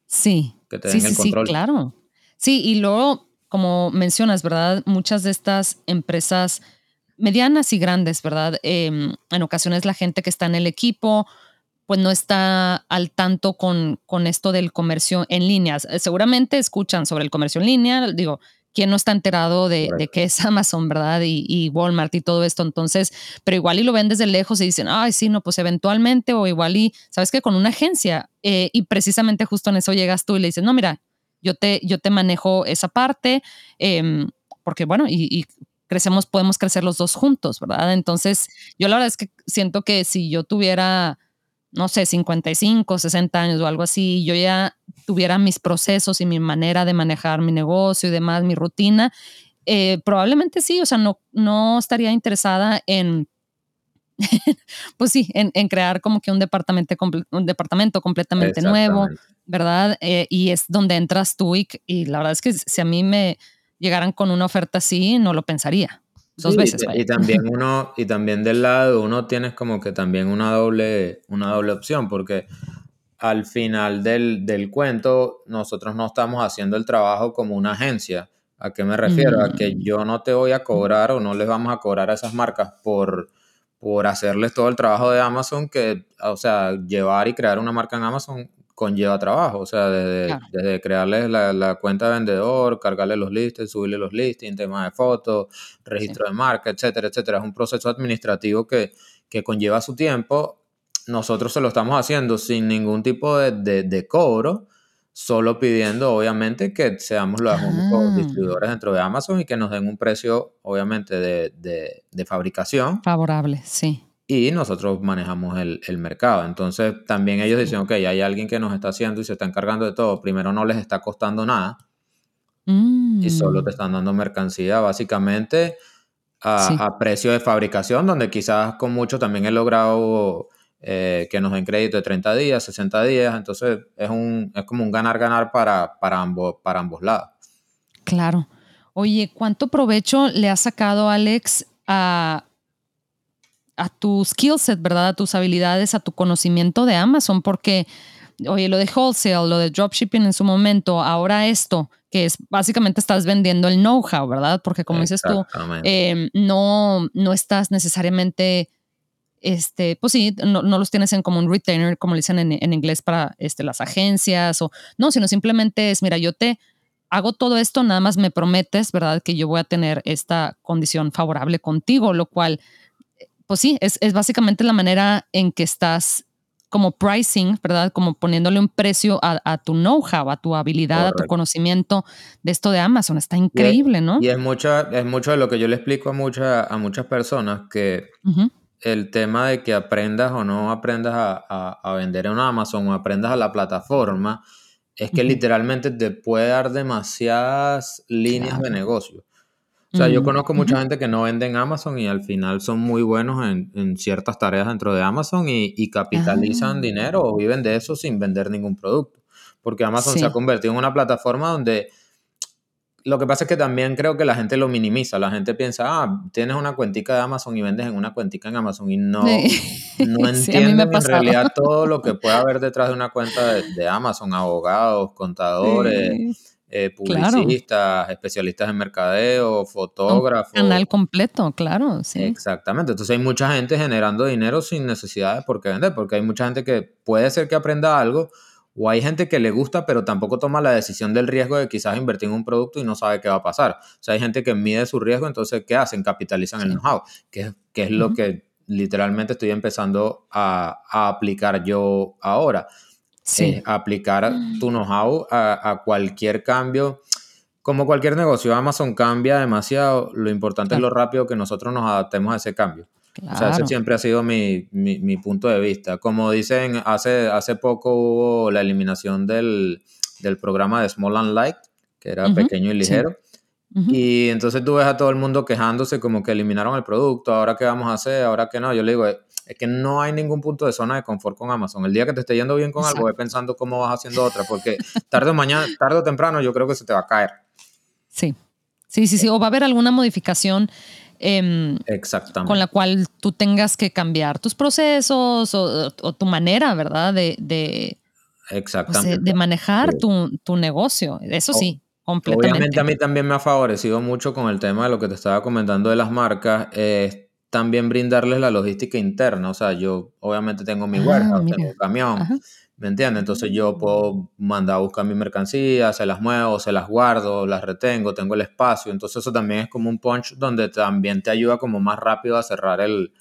Sí. 0.06 0.54
Que 0.69 0.80
te 0.80 0.89
den 0.89 1.06
el 1.06 1.15
control. 1.15 1.48
Sí, 1.48 1.50
claro. 1.50 1.95
Sí, 2.36 2.62
y 2.62 2.75
luego, 2.81 3.30
como 3.48 3.89
mencionas, 3.92 4.44
¿verdad? 4.44 4.83
Muchas 4.86 5.24
de 5.24 5.31
estas 5.31 5.77
empresas 5.86 6.62
medianas 7.15 7.71
y 7.71 7.80
grandes, 7.80 8.21
¿verdad? 8.21 8.60
Em, 8.63 9.13
en 9.31 9.42
ocasiones 9.44 9.86
la 9.86 9.94
gente 9.94 10.21
que 10.21 10.30
está 10.30 10.45
en 10.45 10.56
el 10.56 10.68
equipo 10.68 11.25
pues 11.88 12.00
no 12.01 12.12
está 12.12 12.86
al 12.89 13.12
tanto 13.12 13.54
con, 13.54 14.00
con 14.06 14.28
esto 14.28 14.51
del 14.51 14.74
comercio 14.74 15.25
en 15.30 15.48
línea. 15.48 15.78
Eh, 15.89 16.00
seguramente 16.00 16.57
escuchan 16.57 17.06
sobre 17.06 17.24
el 17.24 17.31
comercio 17.31 17.62
en 17.62 17.68
línea, 17.68 18.12
digo, 18.12 18.42
¿quién 18.74 18.89
no 18.89 18.98
está 18.98 19.13
enterado 19.13 19.69
de, 19.69 19.89
de 19.98 20.10
qué 20.10 20.24
es 20.24 20.39
Amazon, 20.45 20.89
verdad? 20.89 21.22
Y, 21.24 21.69
Walmart 21.69 22.13
y 22.13 22.22
todo 22.22 22.44
esto. 22.44 22.62
Entonces, 22.62 23.13
pero 23.45 23.56
igual 23.56 23.80
y 23.80 23.84
lo 23.84 23.94
ven 23.94 24.10
desde 24.10 24.28
lejos 24.28 24.60
y 24.60 24.66
dicen, 24.66 24.89
ay, 24.89 25.13
sí, 25.13 25.30
no, 25.30 25.42
pues 25.42 25.57
eventualmente, 25.60 26.34
o 26.34 26.45
igual 26.45 26.75
y, 26.75 26.94
¿sabes 27.10 27.31
qué? 27.31 27.42
Con 27.42 27.56
una 27.56 27.69
agencia. 27.69 28.30
Eh, 28.44 28.69
y 28.74 28.81
precisamente 28.84 29.45
justo 29.45 29.69
en 29.69 29.78
eso 29.78 29.94
llegas 29.94 30.25
tú 30.25 30.36
y 30.36 30.39
le 30.39 30.50
dices, 30.50 30.66
no, 30.66 30.74
mira, 30.74 31.01
yo 31.42 31.56
te, 31.56 31.80
yo 31.84 32.00
te 32.00 32.10
manejo 32.10 32.66
esa 32.66 32.89
parte, 32.89 33.42
em, 33.80 34.28
porque 34.63 34.84
bueno, 34.84 35.06
y, 35.07 35.30
y 35.31 35.45
crecemos, 35.88 36.25
podemos 36.25 36.57
crecer 36.57 36.84
los 36.84 36.98
dos 36.98 37.16
juntos, 37.16 37.62
¿verdad? 37.62 37.94
Entonces, 37.94 38.50
yo 38.78 38.89
la 38.89 38.98
verdad 38.98 39.07
es 39.07 39.16
que 39.16 39.31
siento 39.45 39.84
que 39.84 40.04
si 40.04 40.30
yo 40.30 40.44
tuviera 40.44 41.18
no 41.77 41.88
sé, 41.88 42.06
55, 42.06 42.97
60 42.97 43.39
años 43.39 43.62
o 43.62 43.68
algo 43.68 43.83
así, 43.83 44.25
yo 44.25 44.33
ya 44.33 44.75
tuviera 45.06 45.38
mis 45.38 45.59
procesos 45.59 46.19
y 46.19 46.25
mi 46.25 46.39
manera 46.39 46.83
de 46.85 46.94
manejar 46.94 47.41
mi 47.41 47.51
negocio 47.51 48.09
y 48.09 48.12
demás, 48.12 48.44
mi 48.44 48.56
rutina, 48.56 49.13
eh, 49.65 50.00
probablemente 50.03 50.62
sí, 50.62 50.81
o 50.81 50.85
sea, 50.85 50.97
no, 50.97 51.19
no 51.31 51.77
estaría 51.77 52.12
interesada 52.12 52.81
en, 52.88 53.27
pues 54.97 55.12
sí, 55.12 55.29
en, 55.33 55.68
crear 55.68 56.01
como 56.01 56.19
que 56.19 56.31
un 56.31 56.39
departamento, 56.39 56.95
un 57.31 57.45
departamento 57.45 58.01
completamente 58.01 58.62
nuevo, 58.62 59.07
¿verdad? 59.45 59.97
Eh, 60.01 60.25
y 60.29 60.50
es 60.50 60.65
donde 60.68 60.95
entras 60.95 61.38
tú 61.38 61.56
y, 61.56 61.68
y 61.85 62.06
la 62.06 62.18
verdad 62.18 62.31
es 62.31 62.41
que 62.41 62.53
si 62.53 62.81
a 62.81 62.85
mí 62.85 63.03
me 63.03 63.38
llegaran 63.77 64.12
con 64.12 64.31
una 64.31 64.45
oferta 64.45 64.79
así, 64.79 65.19
no 65.19 65.33
lo 65.33 65.44
pensaría 65.44 66.01
dos 66.38 66.56
veces. 66.56 66.86
Y, 66.94 67.06
también 67.06 67.48
uno, 67.48 67.94
y 67.98 68.06
también 68.06 68.44
del 68.44 68.62
lado 68.62 69.01
uno 69.01 69.25
tienes 69.25 69.54
como 69.54 69.80
que 69.80 69.92
también 69.92 70.28
una 70.28 70.54
doble, 70.54 71.22
una 71.28 71.54
doble 71.54 71.72
opción, 71.72 72.07
porque 72.07 72.48
al 73.18 73.45
final 73.45 74.04
del, 74.04 74.45
del, 74.45 74.69
cuento 74.69 75.44
nosotros 75.48 75.95
no 75.95 76.06
estamos 76.06 76.44
haciendo 76.44 76.78
el 76.78 76.86
trabajo 76.86 77.34
como 77.34 77.56
una 77.56 77.72
agencia. 77.72 78.30
¿A 78.60 78.72
qué 78.72 78.84
me 78.84 78.98
refiero? 78.98 79.44
A 79.44 79.51
que 79.51 79.75
mm. 79.75 79.80
yo 79.80 80.06
no 80.06 80.22
te 80.22 80.34
voy 80.34 80.51
a 80.51 80.63
cobrar 80.63 81.12
o 81.12 81.19
no 81.19 81.34
les 81.34 81.48
vamos 81.48 81.74
a 81.74 81.78
cobrar 81.78 82.10
a 82.10 82.13
esas 82.13 82.34
marcas 82.34 82.74
por, 82.84 83.30
por 83.80 84.07
hacerles 84.07 84.54
todo 84.54 84.69
el 84.69 84.75
trabajo 84.75 85.12
de 85.12 85.19
Amazon, 85.19 85.69
que, 85.69 86.06
o 86.24 86.38
sea, 86.38 86.74
llevar 86.88 87.28
y 87.28 87.34
crear 87.34 87.60
una 87.60 87.72
marca 87.72 87.98
en 87.98 88.04
Amazon 88.04 88.50
conlleva 88.77 89.18
trabajo, 89.18 89.57
o 89.57 89.65
sea, 89.65 89.89
desde, 89.89 90.38
desde 90.51 90.79
crearles 90.79 91.27
la, 91.31 91.79
cuenta 91.81 92.06
de 92.06 92.12
vendedor, 92.13 92.79
cargarle 92.79 93.18
los 93.18 93.31
listings, 93.31 93.71
subirle 93.71 93.97
los 93.97 94.13
listings, 94.13 94.56
tema 94.56 94.83
de 94.83 94.91
fotos, 94.91 95.47
registro 95.83 96.27
de 96.27 96.33
marca, 96.35 96.69
etcétera, 96.69 97.07
etcétera. 97.07 97.39
Es 97.39 97.44
un 97.44 97.56
proceso 97.56 97.89
administrativo 97.89 98.68
que, 98.68 98.94
que, 99.29 99.44
conlleva 99.44 99.81
su 99.81 99.96
tiempo. 99.96 100.62
Nosotros 101.07 101.51
se 101.53 101.60
lo 101.60 101.69
estamos 101.69 102.00
haciendo 102.00 102.38
sin 102.38 102.67
ningún 102.67 103.01
tipo 103.01 103.39
de, 103.39 103.81
de, 103.81 104.07
cobro, 104.07 104.67
solo 105.12 105.57
pidiendo, 105.57 106.13
obviamente, 106.13 106.72
que 106.72 107.00
seamos 107.00 107.41
los 107.41 107.60
únicos 107.60 108.12
ah. 108.12 108.15
distribuidores 108.15 108.69
dentro 108.69 108.93
de 108.93 109.01
Amazon 109.01 109.39
y 109.39 109.46
que 109.46 109.57
nos 109.57 109.72
den 109.72 109.88
un 109.88 109.98
precio, 109.98 110.53
obviamente, 110.62 111.19
de, 111.19 112.03
de 112.12 112.25
fabricación. 112.25 113.01
Favorable, 113.01 113.60
sí 113.65 114.06
y 114.27 114.51
nosotros 114.51 115.01
manejamos 115.01 115.57
el, 115.57 115.98
mercado. 115.98 116.46
Entonces 116.46 116.93
también 117.05 117.39
ellos 117.39 117.60
dicen, 117.60 117.79
ok, 117.79 117.91
hay 117.91 118.19
alguien 118.22 118.48
que 118.48 118.60
nos 118.60 118.74
está 118.74 118.89
haciendo 118.89 119.22
y 119.22 119.24
se 119.24 119.34
está 119.34 119.46
encargando 119.46 119.86
de 119.86 119.93
todo. 119.93 120.22
Primero 120.22 120.51
no 120.51 120.65
les 120.65 120.77
está 120.77 121.00
costando 121.00 121.46
nada 121.46 121.77
y 122.65 123.29
solo 123.29 123.63
te 123.63 123.69
mm. 123.69 123.72
están 123.72 123.93
dando 123.93 124.12
mercancía 124.12 124.81
básicamente 124.81 125.77
a, 126.41 126.98
precio 127.00 127.31
de 127.31 127.39
fabricación, 127.39 128.05
donde 128.05 128.29
quizás 128.29 128.75
con 128.75 128.93
mucho 128.93 129.17
también 129.17 129.46
he 129.46 129.51
logrado 129.51 130.50
eh, 130.81 131.27
que 131.31 131.39
nos 131.39 131.53
den 131.53 131.65
crédito 131.65 131.96
de 131.96 132.03
30 132.03 132.36
días, 132.36 132.63
60 132.63 133.03
días. 133.03 133.36
Entonces 133.36 133.79
es, 133.96 134.10
un, 134.10 134.51
es 134.53 134.63
como 134.65 134.84
un 134.84 134.91
ganar-ganar 134.91 135.51
para, 135.53 135.98
para, 136.01 136.22
ambos, 136.22 136.55
para 136.62 136.81
ambos 136.81 137.01
lados. 137.01 137.29
Claro. 138.03 138.50
Oye, 138.91 139.31
¿cuánto 139.34 139.67
provecho 139.67 140.27
le 140.27 140.50
ha 140.50 140.57
sacado 140.57 141.10
Alex 141.10 141.65
a 141.88 142.43
a 143.77 143.89
tu 143.89 144.25
skill 144.25 144.60
set, 144.60 144.81
¿verdad? 144.81 145.10
A 145.10 145.13
tus 145.13 145.36
habilidades, 145.36 145.93
a 145.93 146.00
tu 146.00 146.12
conocimiento 146.12 146.86
de 146.86 146.96
Amazon, 146.96 147.41
porque, 147.41 147.88
oye, 148.48 148.67
lo 148.67 148.77
de 148.77 148.89
wholesale, 148.93 149.48
lo 149.48 149.57
de 149.57 149.69
dropshipping 149.69 150.25
en 150.25 150.34
su 150.34 150.43
momento, 150.43 151.01
ahora 151.01 151.48
esto, 151.48 151.89
que 152.12 152.25
es 152.25 152.38
básicamente 152.50 153.00
estás 153.00 153.25
vendiendo 153.25 153.67
el 153.67 153.77
know-how, 153.77 154.27
¿verdad? 154.27 154.62
Porque 154.63 154.84
como 154.84 155.01
dices 155.01 155.22
tú, 155.22 155.46
em, 155.84 156.29
no, 156.34 157.07
no 157.13 157.34
estás 157.34 157.69
necesariamente, 157.69 158.69
este, 159.41 159.96
pues 159.98 160.12
sí, 160.13 160.36
no, 160.43 160.62
los 160.62 160.89
tienes 160.89 161.13
en 161.13 161.22
como 161.22 161.39
un 161.39 161.51
retainer, 161.51 161.98
como 161.98 162.15
le 162.15 162.19
dicen 162.19 162.39
en, 162.39 162.57
en, 162.60 162.74
inglés 162.74 163.01
para 163.01 163.36
este, 163.38 163.63
las 163.63 163.81
agencias, 163.81 164.62
o 164.62 164.72
no, 164.98 165.12
sino 165.12 165.27
simplemente 165.27 165.91
es, 165.91 166.01
mira, 166.01 166.17
yo 166.17 166.34
te 166.34 166.60
hago 167.10 167.34
todo 167.34 167.57
esto, 167.57 167.84
nada 167.84 168.00
más 168.00 168.17
me 168.17 168.31
prometes, 168.31 168.91
¿verdad? 168.91 169.22
Que 169.24 169.36
yo 169.36 169.48
voy 169.48 169.60
a 169.60 169.63
tener 169.63 170.01
esta 170.05 170.57
condición 170.62 171.12
favorable 171.12 171.60
contigo, 171.60 172.13
lo 172.13 172.25
cual, 172.25 172.60
pues 173.48 173.60
sí, 173.60 173.77
es, 173.82 173.98
es 174.01 174.13
básicamente 174.13 174.63
la 174.63 174.74
manera 174.74 175.27
en 175.32 175.51
que 175.51 175.63
estás 175.63 176.27
como 176.70 176.92
pricing, 176.92 177.58
¿verdad? 177.63 177.92
Como 177.94 178.13
poniéndole 178.13 178.60
un 178.60 178.68
precio 178.68 179.20
a, 179.22 179.58
tu 179.58 179.74
know-how, 179.74 180.30
a 180.30 180.38
tu 180.38 180.56
habilidad, 180.56 181.08
a 181.08 181.12
tu 181.13 181.25
conocimiento 181.25 182.04
de 182.44 182.51
esto 182.51 182.72
de 182.72 182.80
Amazon. 182.80 183.18
Está 183.18 183.38
increíble, 183.38 184.01
¿no? 184.01 184.20
Y 184.22 184.27
es 184.27 184.38
mucho, 184.38 184.89
es 184.92 185.06
mucho 185.06 185.32
de 185.32 185.38
lo 185.38 185.48
que 185.48 185.60
yo 185.60 185.68
le 185.68 185.75
explico 185.75 186.10
a, 186.10 186.13
mucha, 186.13 186.63
a 186.63 186.77
muchas 186.77 187.06
personas 187.06 187.62
que 187.72 188.10
el 188.82 189.12
tema 189.12 189.48
de 189.50 189.63
que 189.63 189.74
aprendas 189.74 190.32
o 190.34 190.44
no 190.44 190.72
aprendas 190.72 191.13
a, 191.16 191.94
vender 191.98 192.25
en 192.25 192.38
Amazon 192.38 192.88
o 192.88 192.94
aprendas 192.94 193.32
a 193.32 193.38
la 193.38 193.51
plataforma 193.51 194.44
es 194.96 195.12
que 195.12 195.24
literalmente 195.24 195.92
te 195.92 196.12
puede 196.12 196.50
dar 196.50 196.72
demasiadas 196.72 198.04
líneas 198.10 198.60
de 198.60 198.72
negocio. 198.72 199.26
O 199.98 200.04
sea, 200.06 200.10
yo 200.10 200.24
conozco 200.24 200.54
mucha 200.54 200.80
gente 200.80 201.00
que 201.00 201.08
no 201.08 201.24
vende 201.24 201.48
en 201.48 201.56
Amazon 201.56 201.98
y 201.98 202.08
al 202.08 202.24
final 202.24 202.62
son 202.62 202.80
muy 202.80 203.01
buenos 203.01 203.44
en, 203.46 203.98
ciertas 203.98 204.38
tareas 204.38 204.68
dentro 204.68 204.94
de 204.94 205.01
Amazon 205.01 205.46
y, 205.50 205.89
capitalizan 205.89 206.77
ah. 206.77 206.82
dinero 206.82 207.24
o 207.24 207.36
viven 207.36 207.63
de 207.63 207.75
eso 207.75 207.96
sin 207.96 208.20
vender 208.20 208.51
ningún 208.51 208.75
producto. 208.75 209.20
Porque 209.62 209.84
Amazon 209.84 210.18
se 210.18 210.25
ha 210.25 210.32
convertido 210.32 210.72
en 210.74 210.77
una 210.77 210.94
plataforma 210.94 211.50
donde 211.50 211.89
lo 213.08 213.18
que 213.18 213.25
pasa 213.25 213.46
es 213.46 213.48
que 213.48 213.56
también 213.56 213.96
creo 213.96 214.18
que 214.18 214.25
la 214.25 214.36
gente 214.36 214.58
lo 214.58 214.68
minimiza. 214.68 215.18
La 215.18 215.32
gente 215.32 215.56
piensa, 215.56 215.86
ah, 215.88 216.24
tienes 216.34 216.58
una 216.58 216.75
cuentica 216.75 217.16
de 217.16 217.22
Amazon 217.22 217.56
y 217.58 217.62
vendes 217.62 217.88
en 217.88 217.96
una 217.96 218.13
cuentica 218.13 218.50
en 218.50 218.58
Amazon 218.58 218.92
y 218.92 218.98
no, 218.98 219.24
no 219.24 219.27
entienden 220.30 220.94
en 220.94 221.01
realidad 221.01 221.48
todo 221.56 221.86
lo 221.86 222.01
que 222.01 222.13
puede 222.13 222.36
haber 222.36 222.60
detrás 222.62 222.89
de 222.89 222.94
una 222.94 223.10
cuenta 223.10 223.54
de, 223.54 223.88
Amazon, 223.88 224.34
abogados, 224.34 225.12
contadores. 225.13 226.56
Eh, 226.69 226.93
publicistas, 226.93 228.09
especialistas 228.09 228.69
en 228.69 228.77
mercadeo, 228.77 229.65
fotógrafos. 229.65 230.51
Un 230.53 230.63
canal 230.63 230.88
completo, 230.89 231.53
claro, 231.53 232.03
sí. 232.03 232.21
Exactamente. 232.24 232.91
Entonces 232.91 233.17
hay 233.17 233.24
mucha 233.24 233.53
gente 233.53 233.77
generando 233.77 234.25
dinero 234.25 234.62
sin 234.62 234.86
necesidad 234.86 235.38
de 235.38 235.41
por 235.43 235.62
qué 235.62 235.69
vender, 235.69 235.95
porque 235.95 236.15
hay 236.15 236.21
mucha 236.21 236.43
gente 236.43 236.65
que 236.65 236.81
puede 236.81 237.29
ser 237.29 237.47
que 237.47 237.55
aprenda 237.55 237.97
algo, 238.00 238.29
o 238.75 238.89
hay 238.89 239.01
gente 239.01 239.29
que 239.29 239.39
le 239.39 239.50
gusta, 239.50 239.86
pero 239.86 240.03
tampoco 240.03 240.39
toma 240.39 240.59
la 240.59 240.71
decisión 240.71 241.13
del 241.13 241.27
riesgo 241.27 241.57
de 241.57 241.69
quizás 241.69 241.97
invertir 241.97 242.27
en 242.27 242.36
un 242.36 242.43
producto 242.43 242.79
y 242.79 242.83
no 242.83 242.95
sabe 242.95 243.21
qué 243.21 243.29
va 243.29 243.36
a 243.36 243.43
pasar. 243.43 243.77
O 243.81 243.97
sea, 244.01 244.15
hay 244.15 244.19
gente 244.19 244.43
que 244.43 244.53
mide 244.53 244.86
su 244.86 245.00
riesgo, 245.00 245.25
entonces, 245.25 245.63
¿qué 245.65 245.77
hacen? 245.77 246.03
Capitalizan 246.03 246.62
el 246.62 246.74
know-how, 246.74 247.01
que, 247.31 247.53
que, 247.71 247.83
es 247.83 247.91
lo 247.91 248.13
que 248.13 248.45
literalmente 248.65 249.33
estoy 249.33 249.51
empezando 249.51 250.27
a, 250.31 250.81
a 250.91 251.07
aplicar 251.07 251.63
yo 251.63 252.17
ahora 252.21 252.67
sí. 253.27 253.62
aplicar 253.65 254.31
mm. 254.31 254.60
tu 254.60 254.69
know-how 254.69 255.27
a, 255.29 255.81
cualquier 255.84 256.43
cambio. 256.43 257.01
Como 257.62 257.86
cualquier 257.86 258.15
negocio, 258.15 258.55
Amazon 258.55 258.96
cambia 258.96 259.39
demasiado. 259.39 260.10
Lo 260.13 260.29
importante 260.29 260.75
es 260.75 260.81
lo 260.81 260.89
rápido 260.89 261.27
que 261.27 261.36
nosotros 261.36 261.74
nos 261.74 261.84
adaptemos 261.84 262.34
a 262.34 262.38
ese 262.38 262.55
cambio. 262.55 262.88
O 263.29 263.36
sea, 263.36 263.50
ese 263.50 263.65
siempre 263.65 263.96
ha 263.96 263.98
sido 263.98 264.24
mi, 264.24 264.69
mi, 264.72 265.17
punto 265.17 265.48
de 265.48 265.60
vista. 265.60 265.98
Como 265.98 266.31
dicen, 266.31 266.81
hace, 266.86 267.27
hace 267.27 267.55
poco 267.55 267.93
hubo 267.93 268.51
la 268.51 268.62
eliminación 268.62 269.25
del, 269.25 269.84
del 270.19 270.38
programa 270.38 270.81
de 270.84 270.89
Small 270.89 271.17
and 271.17 271.34
Light, 271.34 271.57
que 272.00 272.10
era 272.10 272.31
pequeño 272.34 272.72
y 272.72 272.75
ligero. 272.75 273.17
Y 273.74 274.29
entonces 274.29 274.63
tú 274.63 274.75
ves 274.75 274.86
a 274.86 274.96
todo 274.98 275.10
el 275.10 275.17
mundo 275.17 275.46
quejándose 275.46 276.00
como 276.00 276.24
que 276.24 276.31
eliminaron 276.31 276.75
el 276.75 276.84
producto, 276.84 277.34
ahora 277.34 277.55
qué 277.57 277.65
vamos 277.65 277.88
a 277.88 277.93
hacer, 277.93 278.24
ahora 278.24 278.50
qué 278.50 278.60
no. 278.60 278.74
Yo 278.74 278.81
le 278.81 278.93
digo, 278.93 279.05
es 279.48 279.58
que 279.58 279.68
no 279.68 280.01
hay 280.01 280.12
ningún 280.12 280.42
punto 280.42 280.66
de 280.66 280.74
zona 280.74 280.96
de 280.96 281.04
confort 281.04 281.38
con 281.38 281.50
Amazon. 281.50 281.86
El 281.86 281.94
día 281.94 282.06
que 282.06 282.13
te 282.13 282.20
esté 282.20 282.36
yendo 282.36 282.56
bien 282.56 282.72
con 282.72 282.84
algo, 282.84 283.06
ve 283.06 283.13
pensando 283.13 283.56
cómo 283.56 283.80
vas 283.80 283.94
haciendo 283.94 284.24
otra, 284.24 284.44
porque 284.44 284.77
tarde 285.10 285.30
o 285.30 285.34
mañana, 285.34 285.66
tarde 285.80 285.98
o 285.98 286.04
temprano, 286.04 286.42
yo 286.42 286.54
creo 286.54 286.68
que 286.68 286.75
se 286.75 286.86
te 286.86 286.94
va 286.94 287.00
a 287.00 287.08
caer. 287.08 287.32
Sí, 288.10 288.36
sí, 288.88 289.08
sí, 289.08 289.18
sí. 289.18 289.30
O 289.30 289.39
va 289.39 289.48
a 289.48 289.50
haber 289.50 289.63
alguna 289.63 289.92
modificación. 289.92 290.70
Em, 291.20 291.80
con 292.46 292.60
la 292.60 292.68
cual 292.68 293.08
tú 293.20 293.32
tengas 293.32 293.75
que 293.75 293.92
cambiar 293.92 294.38
tus 294.38 294.54
procesos 294.54 295.56
o, 295.56 296.13
tu 296.13 296.25
manera, 296.27 296.75
¿verdad? 296.75 297.12
De, 297.12 297.36
de, 297.39 297.98
Exactamente. 298.51 299.18
de 299.20 299.34
manejar 299.34 299.96
tu, 299.96 300.56
negocio. 300.56 301.20
Eso 301.24 301.54
sí, 301.54 301.82
completamente. 302.04 302.51
Obviamente 302.51 302.80
a 302.80 302.84
mí 302.84 302.96
también 302.96 303.27
me 303.27 303.34
ha 303.34 303.39
favorecido 303.39 304.00
mucho 304.00 304.36
con 304.36 304.48
el 304.50 304.60
tema 304.60 304.84
de 304.84 304.89
lo 304.92 305.00
que 305.00 305.08
te 305.08 305.16
estaba 305.16 305.42
comentando 305.42 305.89
de 305.89 305.96
las 305.96 306.12
marcas. 306.12 306.68
Eh, 306.74 307.26
también 307.50 307.89
brindarles 307.89 308.39
la 308.39 308.51
logística 308.51 308.98
interna. 308.98 309.50
O 309.50 309.54
sea, 309.54 309.74
yo 309.74 310.13
obviamente 310.20 310.63
tengo 310.63 310.88
mi 310.88 310.98
ah, 311.00 311.04
warehouse, 311.04 311.46
tengo 311.46 311.70
un 311.70 311.75
camión, 311.75 312.42
¿me 312.77 312.88
entiendes? 312.89 313.22
Entonces 313.22 313.51
yo 313.51 313.77
puedo 313.77 314.32
mandar 314.38 314.77
a 314.77 314.80
buscar 314.80 315.06
mi 315.06 315.16
mercancía, 315.16 315.94
se 315.94 316.06
las 316.06 316.22
muevo, 316.22 316.60
se 316.60 316.72
las 316.72 316.88
guardo, 316.88 317.46
las 317.46 317.63
retengo, 317.63 318.13
tengo 318.13 318.36
el 318.36 318.42
espacio. 318.42 318.92
Entonces 318.92 319.18
eso 319.18 319.32
también 319.32 319.62
es 319.62 319.70
como 319.70 319.89
un 319.89 320.00
punch 320.00 320.36
donde 320.36 320.70
también 320.70 321.22
te 321.22 321.32
ayuda 321.32 321.58
como 321.58 321.80
más 321.80 321.98
rápido 322.00 322.38
a 322.38 322.44
cerrar 322.44 322.82
el, 322.82 323.13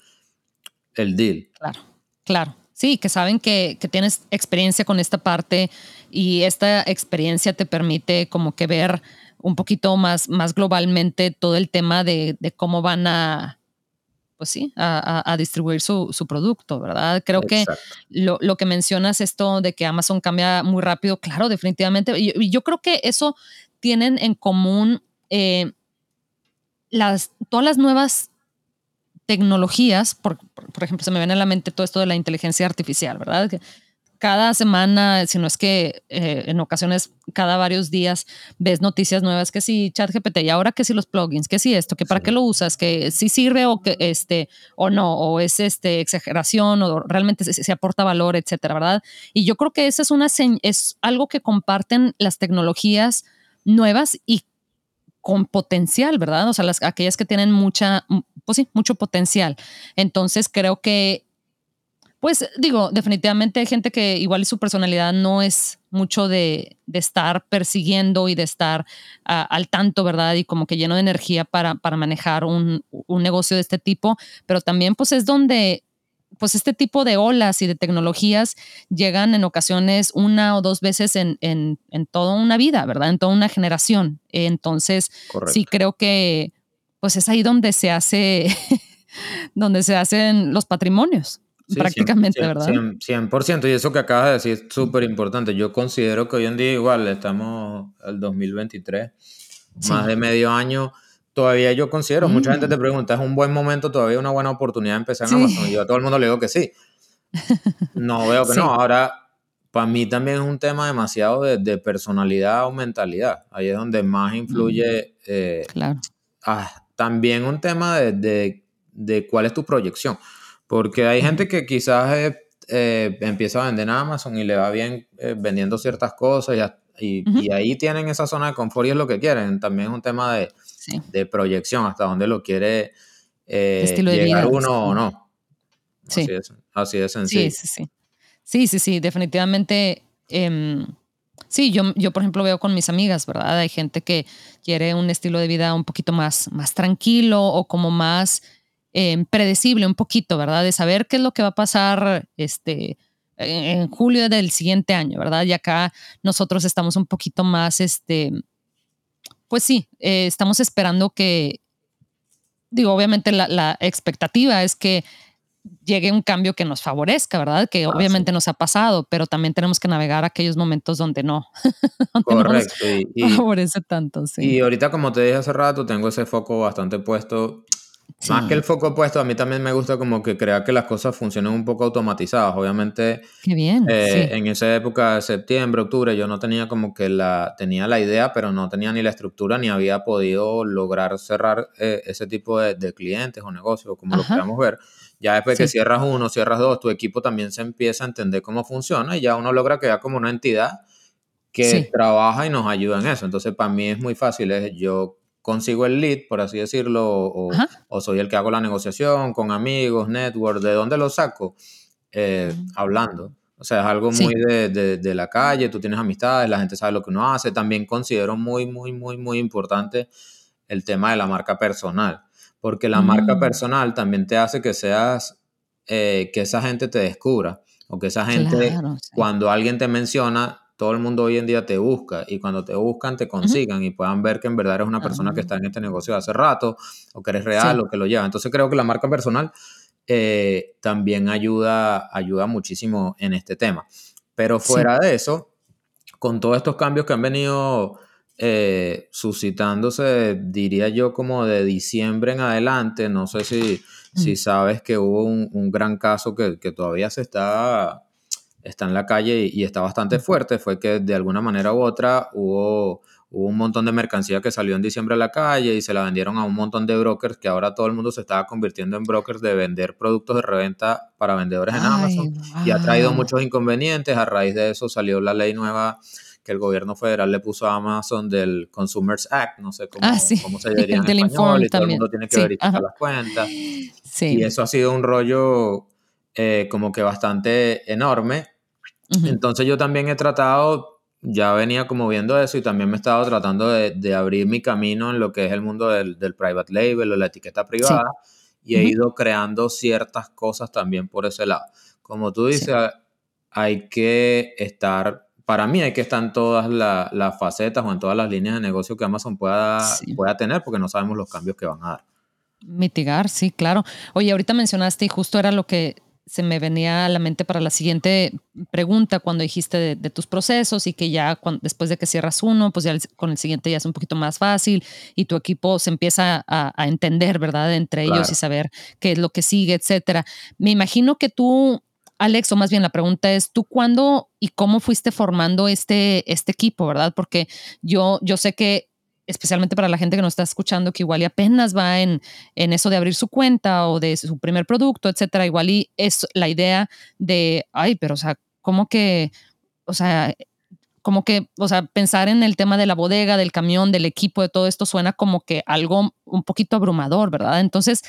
el 0.95 1.15
deal. 1.15 1.49
Claro, 1.53 1.79
claro. 2.23 2.55
Sí, 2.73 2.99
que 2.99 3.09
saben 3.09 3.39
que, 3.39 3.79
que, 3.81 3.87
tienes 3.87 4.27
experiencia 4.29 4.85
con 4.85 4.99
esta 4.99 5.17
parte 5.17 5.71
y 6.11 6.43
esta 6.43 6.83
experiencia 6.83 7.53
te 7.53 7.65
permite 7.65 8.29
como 8.29 8.55
que 8.55 8.67
ver 8.67 9.01
un 9.39 9.55
poquito 9.55 9.97
más, 9.97 10.29
más 10.29 10.53
globalmente 10.53 11.31
todo 11.31 11.55
el 11.55 11.71
tema 11.71 12.03
de, 12.03 12.37
de 12.39 12.51
cómo 12.51 12.83
van 12.83 13.07
a, 13.07 13.57
pues 14.37 14.51
sí, 14.51 14.71
a, 14.75 15.35
distribuir 15.37 15.81
su, 15.81 16.25
producto, 16.27 16.79
¿verdad? 16.79 17.23
Creo 17.25 17.41
que 17.41 17.65
lo, 18.09 18.55
que 18.55 18.65
mencionas, 18.65 19.19
esto 19.19 19.61
de 19.61 19.73
que 19.73 19.85
Amazon 19.85 20.21
cambia 20.21 20.61
muy 20.63 20.81
rápido, 20.81 21.17
claro, 21.17 21.49
definitivamente. 21.49 22.13
Y 22.17 22.49
yo, 22.49 22.61
creo 22.61 22.77
que 22.79 23.01
eso 23.03 23.35
tienen 23.79 24.17
en 24.19 24.35
común 24.35 25.01
eh, 25.29 25.71
las, 26.89 27.31
todas 27.49 27.65
las 27.65 27.77
nuevas 27.77 28.29
tecnologías, 29.25 30.15
por, 30.15 30.37
por, 30.37 30.83
ejemplo, 30.83 31.03
se 31.03 31.11
me 31.11 31.19
viene 31.19 31.33
a 31.33 31.37
la 31.37 31.45
mente 31.45 31.71
todo 31.71 31.83
esto 31.83 31.99
de 31.99 32.05
la 32.05 32.15
inteligencia 32.15 32.65
artificial, 32.65 33.17
¿verdad? 33.17 33.49
Cada 34.17 34.53
semana, 34.53 35.25
si 35.27 35.37
no 35.37 35.47
es 35.47 35.57
que 35.57 36.03
eh, 36.09 36.43
en 36.47 36.59
ocasiones 36.59 37.11
cada 37.33 37.57
varios 37.57 37.91
días 37.91 38.25
ves 38.57 38.81
noticias 38.81 39.23
nuevas 39.23 39.51
que 39.51 39.61
si 39.61 39.91
ChatGPT 39.91 40.37
y 40.39 40.49
ahora 40.49 40.71
que 40.71 40.83
si 40.83 40.93
los 40.93 41.05
plugins, 41.05 41.47
que 41.47 41.59
si 41.59 41.75
esto, 41.75 41.95
que 41.95 42.05
para 42.05 42.21
qué 42.21 42.31
lo 42.31 42.41
usas, 42.41 42.77
que 42.77 43.11
si 43.11 43.29
sirve 43.29 43.65
o 43.65 43.81
que 43.81 43.95
este 43.99 44.49
o 44.75 44.89
no, 44.89 45.13
o 45.13 45.39
es 45.39 45.59
este 45.59 45.99
exageración 45.99 46.81
o 46.81 46.99
realmente 47.01 47.43
se, 47.45 47.71
aporta 47.71 48.03
valor, 48.03 48.35
etcétera, 48.35 48.73
¿verdad? 48.73 49.03
Y 49.33 49.45
yo 49.45 49.55
creo 49.55 49.71
que 49.71 49.87
esa 49.87 50.01
es 50.01 50.11
una 50.11 50.27
es 50.61 50.97
algo 51.01 51.27
que 51.27 51.41
comparten 51.41 52.15
las 52.17 52.37
tecnologías 52.37 53.25
nuevas 53.65 54.19
y 54.25 54.43
con 55.21 55.45
potencial, 55.45 56.17
¿verdad? 56.19 56.47
O 56.47 56.53
sea, 56.53 56.63
las, 56.63 56.81
aquellas 56.81 57.17
que 57.17 57.25
tienen 57.25 57.51
mucha, 57.51 58.05
pues 58.45 58.55
sí, 58.55 58.69
mucho 58.73 58.95
potencial. 58.95 59.57
Entonces 59.97 60.47
creo 60.47 60.79
que 60.79 61.26
pues 62.19 62.49
digo, 62.57 62.89
definitivamente 62.91 63.59
hay 63.59 63.67
gente 63.67 63.91
que 63.91 64.17
igual 64.17 64.45
su 64.45 64.57
personalidad 64.57 65.13
no 65.13 65.41
es 65.41 65.79
mucho 65.91 66.27
de, 66.27 66.77
estar 66.91 67.45
persiguiendo 67.45 68.27
y 68.27 68.35
de 68.35 68.43
estar 68.43 68.85
al 69.23 69.67
tanto, 69.69 70.03
¿verdad? 70.03 70.33
Y 70.33 70.45
como 70.45 70.65
que 70.65 70.77
lleno 70.77 70.95
de 70.95 71.01
energía 71.01 71.45
para, 71.45 71.75
para 71.75 71.97
manejar 71.97 72.43
un, 72.43 72.83
negocio 73.07 73.55
de 73.55 73.61
este 73.61 73.77
tipo, 73.77 74.17
pero 74.45 74.61
también 74.61 74.95
pues 74.95 75.11
es 75.11 75.25
donde 75.25 75.83
pues 76.39 76.55
este 76.55 76.73
tipo 76.73 77.05
de 77.05 77.17
olas 77.17 77.61
y 77.61 77.67
de 77.67 77.75
tecnologías 77.75 78.55
llegan 78.89 79.33
en 79.33 79.43
ocasiones 79.43 80.11
una 80.13 80.57
o 80.57 80.61
dos 80.61 80.81
veces 80.81 81.15
en, 81.15 81.37
en, 81.41 81.77
toda 82.09 82.35
una 82.35 82.57
vida, 82.57 82.85
¿verdad? 82.85 83.09
En 83.09 83.19
toda 83.19 83.33
una 83.33 83.49
generación. 83.49 84.19
Entonces, 84.29 85.11
sí 85.47 85.65
creo 85.65 85.93
que 85.93 86.51
pues 86.99 87.15
es 87.15 87.29
ahí 87.29 87.43
donde 87.43 87.73
se 87.73 87.91
hace, 87.91 88.55
donde 89.55 89.83
se 89.83 89.95
hacen 89.95 90.53
los 90.53 90.65
patrimonios 90.65 91.41
prácticamente, 91.75 92.41
¿verdad? 92.41 92.67
100%, 92.67 93.67
y 93.67 93.71
eso 93.71 93.91
que 93.91 93.99
acabas 93.99 94.25
de 94.27 94.31
decir 94.33 94.51
es 94.53 94.73
súper 94.73 95.03
importante. 95.03 95.55
Yo 95.55 95.73
considero 95.73 96.27
que 96.27 96.37
hoy 96.37 96.45
en 96.45 96.57
día 96.57 96.73
igual 96.73 97.07
estamos 97.07 97.91
el 98.05 98.19
2023, 98.19 99.11
más 99.89 100.07
de 100.07 100.15
medio 100.15 100.51
año. 100.51 100.93
Todavía 101.33 101.71
yo 101.73 101.89
considero, 101.89 102.29
mucha 102.29 102.51
gente 102.51 102.67
te 102.67 102.77
mm. 102.77 102.79
pregunta, 102.79 103.13
¿es 103.13 103.19
un 103.19 103.35
buen 103.35 103.53
momento, 103.53 103.91
todavía 103.91 104.17
una 104.17 104.31
buena 104.31 104.49
oportunidad 104.49 104.95
de 104.95 104.99
empezar 104.99 105.27
en 105.27 105.35
Amazon? 105.35 105.67
Y 105.67 105.71
yo 105.73 105.81
a 105.81 105.85
todo 105.85 105.97
el 105.97 106.03
mundo 106.03 106.17
le 106.17 106.25
digo 106.25 106.39
que 106.39 106.47
sí. 106.47 106.71
No 107.93 108.27
veo 108.27 108.47
que 108.47 108.55
no. 108.55 108.73
Ahora, 108.73 109.27
para 109.71 109.85
mí 109.85 110.07
también 110.07 110.37
es 110.37 110.43
un 110.43 110.57
tema 110.57 110.87
demasiado 110.87 111.43
de, 111.43 111.77
personalidad 111.77 112.65
o 112.65 112.71
mentalidad. 112.71 113.45
Ahí 113.51 113.67
es 113.67 113.77
donde 113.77 114.01
más 114.01 114.33
influye. 114.33 115.15
Mm. 115.19 115.23
Eh, 115.27 115.65
claro. 115.71 115.99
Ah, 116.43 116.87
también 116.95 117.45
un 117.45 117.61
tema 117.61 117.99
de, 117.99 118.63
de, 118.91 119.27
cuál 119.27 119.45
es 119.45 119.53
tu 119.53 119.63
proyección. 119.63 120.17
Porque 120.67 121.07
hay 121.07 121.21
gente 121.21 121.47
que 121.47 121.65
quizás 121.65 122.13
eh, 122.15 122.37
eh, 122.67 123.17
empieza 123.21 123.63
a 123.63 123.67
vender 123.67 123.83
en 123.83 123.89
Amazon 123.89 124.37
y 124.37 124.43
le 124.43 124.55
va 124.55 124.69
bien 124.69 125.07
eh, 125.17 125.35
vendiendo 125.37 125.77
ciertas 125.77 126.13
cosas 126.13 126.73
y, 126.99 127.23
y, 127.25 127.51
ahí 127.51 127.75
tienen 127.77 128.09
esa 128.09 128.27
zona 128.27 128.47
de 128.47 128.53
confort 128.53 128.87
y 128.87 128.89
es 128.91 128.95
lo 128.95 129.07
que 129.07 129.19
quieren. 129.19 129.59
También 129.59 129.89
es 129.89 129.93
un 129.93 130.01
tema 130.01 130.35
de, 130.35 130.49
de 131.11 131.25
proyección, 131.25 131.85
hasta 131.85 132.05
dónde 132.05 132.27
lo 132.27 132.43
quiere 132.43 132.93
llegar 133.47 134.47
uno 134.47 134.87
o 134.87 134.93
no. 134.93 135.29
Sí. 136.07 136.27
Así 136.73 136.97
es, 136.97 137.05
así 137.05 137.09
sencillo. 137.09 137.51
Sí, 137.51 137.51
sí, 137.51 137.67
sí. 137.67 137.89
Sí, 138.43 138.67
sí, 138.67 138.79
sí, 138.79 138.99
definitivamente. 138.99 140.03
Em, 140.29 140.85
Sí, 141.49 141.71
yo, 141.71 141.93
yo 141.95 142.11
por 142.11 142.23
ejemplo 142.23 142.43
veo 142.43 142.59
con 142.59 142.73
mis 142.73 142.89
amigas, 142.89 143.25
¿verdad? 143.25 143.59
Hay 143.59 143.69
gente 143.69 144.01
que 144.01 144.25
quiere 144.63 144.93
un 144.93 145.09
estilo 145.09 145.39
de 145.39 145.47
vida 145.47 145.73
un 145.73 145.85
poquito 145.85 146.11
más, 146.11 146.51
más 146.51 146.73
tranquilo 146.73 147.43
o 147.43 147.67
como 147.67 147.89
más 147.89 148.43
eh, 148.99 149.25
predecible, 149.29 149.85
un 149.85 149.93
poquito, 149.93 150.39
¿verdad? 150.39 150.63
De 150.63 150.71
saber 150.71 151.05
qué 151.05 151.17
es 151.17 151.21
lo 151.21 151.31
que 151.31 151.43
va 151.43 151.49
a 151.49 151.55
pasar 151.55 152.27
este, 152.35 152.97
en 153.37 153.87
julio 153.91 154.27
del 154.27 154.49
siguiente 154.49 154.95
año, 154.95 155.19
¿verdad? 155.19 155.43
Y 155.43 155.53
acá 155.53 155.93
nosotros 156.23 156.65
estamos 156.65 156.95
un 156.95 157.05
poquito 157.05 157.43
más, 157.43 157.79
este, 157.79 158.31
pues 159.47 159.61
sí, 159.61 159.87
eh, 159.99 160.25
estamos 160.25 160.59
esperando 160.59 161.11
que, 161.11 161.59
digo, 162.71 162.91
obviamente 162.91 163.31
la, 163.31 163.47
la 163.47 163.77
expectativa 163.81 164.63
es 164.63 164.75
que 164.75 165.03
llegue 165.85 166.11
un 166.11 166.23
cambio 166.23 166.55
que 166.55 166.65
nos 166.65 166.81
favorezca, 166.81 167.37
¿verdad? 167.37 167.69
Que 167.69 167.85
obviamente 167.85 168.31
nos 168.31 168.47
ha 168.47 168.53
pasado, 168.53 169.05
pero 169.07 169.27
también 169.27 169.53
tenemos 169.53 169.79
que 169.79 169.87
navegar 169.87 170.25
aquellos 170.25 170.57
momentos 170.57 170.97
donde 170.97 171.21
no. 171.21 171.45
Correcto. 172.25 172.73
y, 173.13 173.29
favorece 173.29 173.81
tanto, 173.81 174.25
sí. 174.25 174.43
Y 174.43 174.59
ahorita, 174.59 174.89
como 174.89 175.11
te 175.11 175.21
dije 175.21 175.35
hace 175.35 175.53
rato, 175.53 175.85
tengo 175.85 176.07
ese 176.07 176.25
foco 176.25 176.61
bastante 176.61 176.97
puesto. 176.97 177.63
Más 178.29 178.45
que 178.45 178.55
el 178.55 178.63
foco 178.63 178.95
puesto, 178.95 179.19
a 179.19 179.23
mí 179.23 179.35
también 179.35 179.61
me 179.61 179.71
gusta 179.71 179.97
como 179.97 180.23
que 180.23 180.37
crear 180.37 180.63
que 180.63 180.71
las 180.71 180.85
cosas 180.85 181.15
funcionen 181.15 181.51
un 181.53 181.63
poco 181.63 181.83
automatizadas. 181.83 182.55
Obviamente, 182.55 183.21
Qué 183.43 183.53
bien, 183.53 183.85
eh, 183.87 184.29
en 184.31 184.47
esa 184.47 184.75
época 184.75 185.15
de 185.15 185.21
septiembre, 185.21 185.83
octubre, 185.83 186.17
yo 186.17 186.25
no 186.27 186.39
tenía 186.39 186.67
como 186.67 186.93
que 186.93 187.09
la, 187.09 187.53
tenía 187.57 187.87
la 187.87 187.99
idea, 187.99 188.33
pero 188.33 188.51
no 188.51 188.69
tenía 188.69 188.91
ni 188.91 189.03
la 189.03 189.11
estructura, 189.11 189.57
ni 189.57 189.69
había 189.69 190.03
podido 190.03 190.65
lograr 190.65 191.19
cerrar 191.19 191.69
eh, 191.77 192.01
ese 192.05 192.25
tipo 192.25 192.59
de, 192.59 192.73
de, 192.75 192.93
clientes 192.93 193.43
o 193.43 193.51
negocios, 193.51 193.95
como 193.97 194.15
lo 194.15 194.23
queramos 194.23 194.57
ver. 194.57 194.79
Ya 195.19 195.35
después 195.35 195.57
que 195.57 195.67
cierras 195.67 196.01
uno, 196.03 196.29
cierras 196.29 196.59
dos, 196.59 196.79
tu 196.79 196.89
equipo 196.89 197.21
también 197.21 197.51
se 197.51 197.61
empieza 197.61 198.03
a 198.03 198.07
entender 198.07 198.41
cómo 198.41 198.63
funciona 198.63 199.15
y 199.15 199.21
ya 199.21 199.35
uno 199.35 199.53
logra 199.53 199.79
quedar 199.79 199.99
como 199.99 200.17
una 200.17 200.29
entidad 200.29 200.81
que 201.51 201.89
trabaja 201.91 202.45
y 202.45 202.49
nos 202.49 202.67
ayuda 202.67 202.99
en 202.99 203.07
eso. 203.07 203.25
Entonces, 203.25 203.53
para 203.55 203.69
mí 203.69 203.89
es 203.89 203.99
muy 203.99 204.15
fácil, 204.15 204.51
es 204.51 204.73
yo 204.75 205.17
consigo 205.47 205.85
el 205.85 206.01
lead, 206.01 206.27
por 206.27 206.41
así 206.41 206.57
decirlo, 206.57 207.07
o, 207.07 208.01
soy 208.01 208.19
el 208.19 208.27
que 208.27 208.35
hago 208.35 208.51
la 208.51 208.59
negociación 208.59 209.31
con 209.31 209.51
amigos, 209.51 210.09
network, 210.09 210.59
¿de 210.59 210.73
dónde 210.73 210.97
lo 210.97 211.09
saco? 211.09 211.55
Eh, 212.11 212.53
hablando. 212.75 213.33
O 213.57 213.63
sea, 213.63 213.79
es 213.79 213.85
algo 213.85 214.11
muy 214.11 214.33
de, 214.35 214.67
de, 214.67 214.97
de, 214.97 215.15
la 215.15 215.29
calle, 215.29 215.69
tú 215.69 215.79
tienes 215.79 215.99
amistades, 215.99 216.49
la 216.49 216.59
gente 216.59 216.75
sabe 216.75 216.91
lo 216.91 217.01
que 217.01 217.11
uno 217.11 217.33
hace. 217.33 217.51
También 217.51 217.85
considero 217.85 218.35
muy, 218.35 218.65
muy, 218.65 218.91
muy, 218.91 219.17
muy 219.17 219.39
importante 219.39 220.09
el 220.67 220.83
tema 220.83 221.11
de 221.11 221.17
la 221.17 221.27
marca 221.27 221.57
personal 221.57 222.27
porque 222.59 222.89
la 222.89 223.01
marca 223.01 223.35
mm. 223.35 223.39
personal 223.39 223.93
también 223.93 224.27
te 224.27 224.37
hace 224.37 224.61
que 224.61 224.73
seas, 224.73 225.39
eh, 225.87 226.31
que 226.33 226.41
esa 226.41 226.61
gente 226.61 226.87
te 226.87 226.99
descubra, 226.99 227.61
o 227.87 227.99
que 227.99 228.07
esa 228.07 228.25
gente, 228.25 228.77
cuando 229.13 229.49
alguien 229.49 229.77
te 229.77 229.87
menciona, 229.87 230.61
todo 230.77 230.91
el 230.91 230.99
mundo 230.99 231.23
hoy 231.23 231.37
en 231.37 231.47
día 231.47 231.65
te 231.65 231.77
busca 231.77 232.23
y 232.27 232.39
cuando 232.39 232.63
te 232.63 232.75
buscan 232.75 233.17
te 233.17 233.27
consigan 233.27 233.83
y 233.83 233.89
puedan 233.91 234.21
ver 234.21 234.39
que 234.39 234.47
en 234.47 234.55
verdad 234.55 234.75
eres 234.75 234.87
una 234.87 235.01
persona 235.01 235.33
que 235.33 235.39
ah. 235.39 235.41
está 235.41 235.55
en 235.57 235.65
este 235.65 235.81
negocio 235.81 236.15
hace 236.15 236.31
rato 236.31 236.77
o 237.13 237.23
que 237.23 237.31
eres 237.31 237.45
real 237.45 237.79
o 237.79 237.89
que 237.89 237.97
lo 237.97 238.05
lleva. 238.05 238.23
Entonces 238.23 238.51
creo 238.51 238.69
que 238.69 238.75
la 238.75 238.83
marca 238.83 239.09
personal 239.09 239.51
eh, 240.05 240.77
también 240.79 241.27
ayuda, 241.27 242.15
ayuda 242.15 242.45
muchísimo 242.45 243.15
en 243.19 243.33
este 243.33 243.55
tema. 243.55 243.87
Pero 244.35 244.59
fuera 244.59 244.99
de 244.99 245.15
eso, 245.15 245.49
con 246.19 246.39
todos 246.39 246.57
estos 246.57 246.75
cambios 246.75 247.05
que 247.05 247.13
han 247.13 247.21
venido 247.23 247.99
eh, 248.37 249.09
suscitándose, 249.11 250.39
diría 250.39 250.89
yo, 250.89 251.11
como 251.11 251.45
de 251.45 251.65
diciembre 251.65 252.33
en 252.33 252.41
adelante. 252.41 253.09
No 253.09 253.25
sé 253.25 253.43
si, 253.43 253.81
si 254.13 254.35
sabes 254.35 254.83
que 254.83 254.97
hubo 254.99 255.23
un, 255.23 255.71
gran 255.71 255.97
caso 255.97 256.35
que, 256.35 256.59
que, 256.59 256.71
todavía 256.71 257.09
se 257.09 257.21
está, 257.21 258.06
está 258.63 258.85
en 258.85 258.93
la 258.93 259.05
calle 259.05 259.49
y, 259.51 259.63
está 259.63 259.81
bastante 259.81 260.19
fuerte. 260.19 260.59
Fue 260.59 260.79
que 260.79 260.99
de 260.99 261.15
alguna 261.15 261.41
manera 261.41 261.73
u 261.73 261.81
otra 261.81 262.29
hubo, 262.33 263.01
hubo 263.29 263.47
un 263.47 263.57
montón 263.57 263.85
de 263.85 263.91
mercancía 263.91 264.41
que 264.41 264.51
salió 264.51 264.75
en 264.75 264.81
diciembre 264.81 265.15
a 265.15 265.17
la 265.17 265.31
calle 265.31 265.75
y 265.75 265.81
se 265.81 265.93
la 265.93 266.03
vendieron 266.03 266.37
a 266.37 266.43
un 266.43 266.53
montón 266.53 266.85
de 266.85 266.97
brokers 266.97 267.37
que 267.37 267.47
ahora 267.47 267.75
todo 267.75 267.87
el 267.87 267.93
mundo 267.93 268.11
se 268.11 268.21
estaba 268.21 268.45
convirtiendo 268.45 268.97
en 268.97 269.03
brokers 269.03 269.41
de 269.41 269.55
vender 269.55 269.97
productos 269.97 270.37
de 270.37 270.41
reventa 270.41 271.11
para 271.17 271.35
vendedores 271.35 271.75
en 271.75 271.81
Amazon 271.81 272.33
y 272.65 272.71
ha 272.71 272.79
traído 272.79 273.11
muchos 273.13 273.41
inconvenientes. 273.41 274.17
A 274.17 274.25
raíz 274.25 274.55
de 274.55 274.71
eso 274.71 274.89
salió 274.89 275.21
la 275.21 275.33
ley 275.33 275.53
nueva 275.53 275.99
que 276.43 276.53
el 276.53 276.59
gobierno 276.59 276.95
federal 276.95 277.29
le 277.29 277.41
puso 277.41 277.67
a 277.67 277.75
Amazon 277.75 278.29
del 278.29 278.69
Consumers 278.71 279.27
Act, 279.29 279.59
no 279.59 279.73
sé 279.73 279.89
cómo, 279.89 280.07
ah, 280.07 280.17
cómo 280.41 280.59
se 280.59 280.73
diría 280.73 280.95
en 280.95 281.03
español, 281.09 281.65
y 281.65 281.67
todo 281.67 281.81
el 281.81 281.89
mundo 281.89 282.09
tiene 282.09 282.29
que 282.29 282.37
verificar 282.37 282.81
las 282.81 282.95
cuentas. 282.97 283.49
Y 283.49 284.43
eso 284.43 284.61
ha 284.61 284.67
sido 284.67 284.93
un 284.93 285.03
rollo 285.03 285.87
eh, 286.37 286.67
como 286.69 286.91
que 286.91 287.01
bastante 287.01 287.91
enorme. 287.91 288.45
Entonces 289.23 289.65
yo 289.65 289.77
también 289.77 290.09
he 290.09 290.15
tratado, 290.15 291.01
ya 291.21 291.53
venía 291.53 291.87
como 291.87 292.07
viendo 292.07 292.39
eso 292.39 292.57
y 292.57 292.61
también 292.61 292.89
me 292.89 292.95
he 292.95 292.99
estado 292.99 293.25
tratando 293.25 293.69
de, 293.69 293.91
de 293.91 294.13
abrir 294.13 294.47
mi 294.47 294.61
camino 294.61 295.09
en 295.09 295.19
lo 295.19 295.31
que 295.31 295.45
es 295.45 295.51
el 295.51 295.61
mundo 295.61 295.89
del, 295.89 296.19
del 296.19 296.35
private 296.35 296.73
label 296.73 297.11
o 297.11 297.15
la 297.15 297.27
etiqueta 297.27 297.65
privada 297.65 298.11
y 298.63 298.75
he 298.75 298.83
ido 298.83 299.15
creando 299.15 299.69
ciertas 299.69 300.29
cosas 300.29 300.71
también 300.71 301.07
por 301.07 301.25
ese 301.25 301.45
lado. 301.45 301.63
Como 302.01 302.33
tú 302.33 302.47
dices, 302.47 302.75
hay 303.49 303.87
que 303.87 304.53
estar 304.57 305.27
para 305.45 305.65
mí 305.65 305.81
hay 305.81 305.93
que 305.93 306.01
estar 306.01 306.21
en 306.21 306.33
todas 306.33 306.69
las 306.69 307.39
facetas 307.39 307.83
o 307.85 307.91
en 307.93 307.99
todas 307.99 308.17
las 308.17 308.29
líneas 308.29 308.55
de 308.55 308.61
negocio 308.61 308.97
que 308.97 309.05
Amazon 309.05 309.37
pueda, 309.37 309.79
pueda 310.13 310.35
tener 310.35 310.61
porque 310.61 310.77
no 310.77 310.89
sabemos 310.89 311.15
los 311.15 311.29
cambios 311.29 311.55
que 311.55 311.65
van 311.65 311.81
a 311.83 311.89
dar. 311.91 312.05
Mitigar, 312.65 313.29
sí, 313.29 313.51
claro. 313.51 313.85
Oye, 314.13 314.31
ahorita 314.31 314.53
mencionaste 314.53 315.05
y 315.05 315.07
justo 315.07 315.39
era 315.39 315.53
lo 315.53 315.65
que 315.65 315.95
se 316.27 316.43
me 316.43 316.59
venía 316.59 317.05
a 317.05 317.09
la 317.09 317.19
mente 317.19 317.45
para 317.45 317.61
la 317.61 317.69
siguiente 317.69 318.33
pregunta 318.69 319.19
cuando 319.19 319.43
dijiste 319.43 319.95
de, 319.95 320.09
tus 320.09 320.27
procesos 320.27 320.85
y 320.85 320.93
que 320.93 321.09
ya 321.09 321.39
después 321.61 321.89
de 321.89 321.97
que 321.97 322.05
cierras 322.05 322.43
uno, 322.43 322.71
pues 322.71 322.83
ya 322.83 322.95
con 323.15 323.31
el 323.31 323.37
siguiente 323.37 323.71
ya 323.71 323.77
es 323.77 323.85
un 323.85 323.93
poquito 323.93 324.15
más 324.15 324.37
fácil 324.37 324.83
y 325.15 325.25
tu 325.25 325.35
equipo 325.35 325.79
se 325.79 325.89
empieza 325.89 326.43
a, 326.47 326.85
entender, 326.85 327.39
¿verdad? 327.39 327.73
Entre 327.73 328.03
ellos 328.03 328.29
y 328.29 328.35
saber 328.35 328.69
qué 328.99 329.13
es 329.13 329.17
lo 329.17 329.29
que 329.29 329.41
sigue, 329.41 329.73
etcétera. 329.73 330.25
Me 330.57 330.71
imagino 330.71 331.17
que 331.17 331.29
tú 331.29 331.81
Alex, 332.19 332.51
o 332.51 332.55
más 332.55 332.71
bien 332.71 332.81
la 332.81 332.89
pregunta 332.89 333.31
es, 333.31 333.51
¿tú 333.51 333.63
cuándo 333.63 334.29
y 334.39 334.49
cómo 334.49 334.79
fuiste 334.79 335.11
formando 335.11 335.67
este, 335.67 336.29
este 336.31 336.51
equipo, 336.51 336.87
verdad? 336.87 337.13
Porque 337.15 337.47
yo, 337.81 338.19
yo 338.21 338.37
sé 338.37 338.53
que 338.53 338.89
especialmente 339.27 339.75
para 339.75 339.89
la 339.89 339.97
gente 339.97 340.15
que 340.15 340.21
nos 340.21 340.31
está 340.31 340.43
escuchando, 340.43 340.91
que 340.91 341.03
igual 341.03 341.21
y 341.21 341.25
apenas 341.25 341.75
va 341.75 341.99
en, 341.99 342.21
en 342.55 342.73
eso 342.73 342.89
de 342.89 342.97
abrir 342.97 343.13
su 343.13 343.27
cuenta 343.27 343.87
o 343.87 343.99
de 343.99 344.17
su 344.17 344.39
primer 344.39 344.65
producto, 344.65 345.09
etcétera, 345.09 345.45
igual 345.45 345.69
y 345.69 345.91
es 345.97 346.25
la 346.33 346.47
idea 346.47 346.89
de, 347.19 347.67
ay, 347.73 347.95
pero 347.95 348.15
o 348.15 348.17
sea, 348.17 348.39
¿cómo 348.61 348.87
que, 348.87 349.31
o 349.85 349.93
sea, 349.93 350.33
como 351.01 351.23
que, 351.23 351.49
o 351.57 351.69
sea, 351.69 351.83
pensar 351.83 352.27
en 352.27 352.43
el 352.43 352.57
tema 352.57 352.75
de 352.77 352.85
la 352.85 352.93
bodega, 352.93 353.37
del 353.37 353.53
camión, 353.53 353.93
del 353.93 354.03
equipo, 354.03 354.41
de 354.41 354.49
todo 354.49 354.67
esto 354.67 354.85
suena 354.85 355.13
como 355.13 355.39
que 355.39 355.63
algo 355.65 356.13
un 356.25 356.43
poquito 356.43 356.75
abrumador, 356.75 357.29
¿verdad? 357.31 357.61
Entonces, 357.61 358.01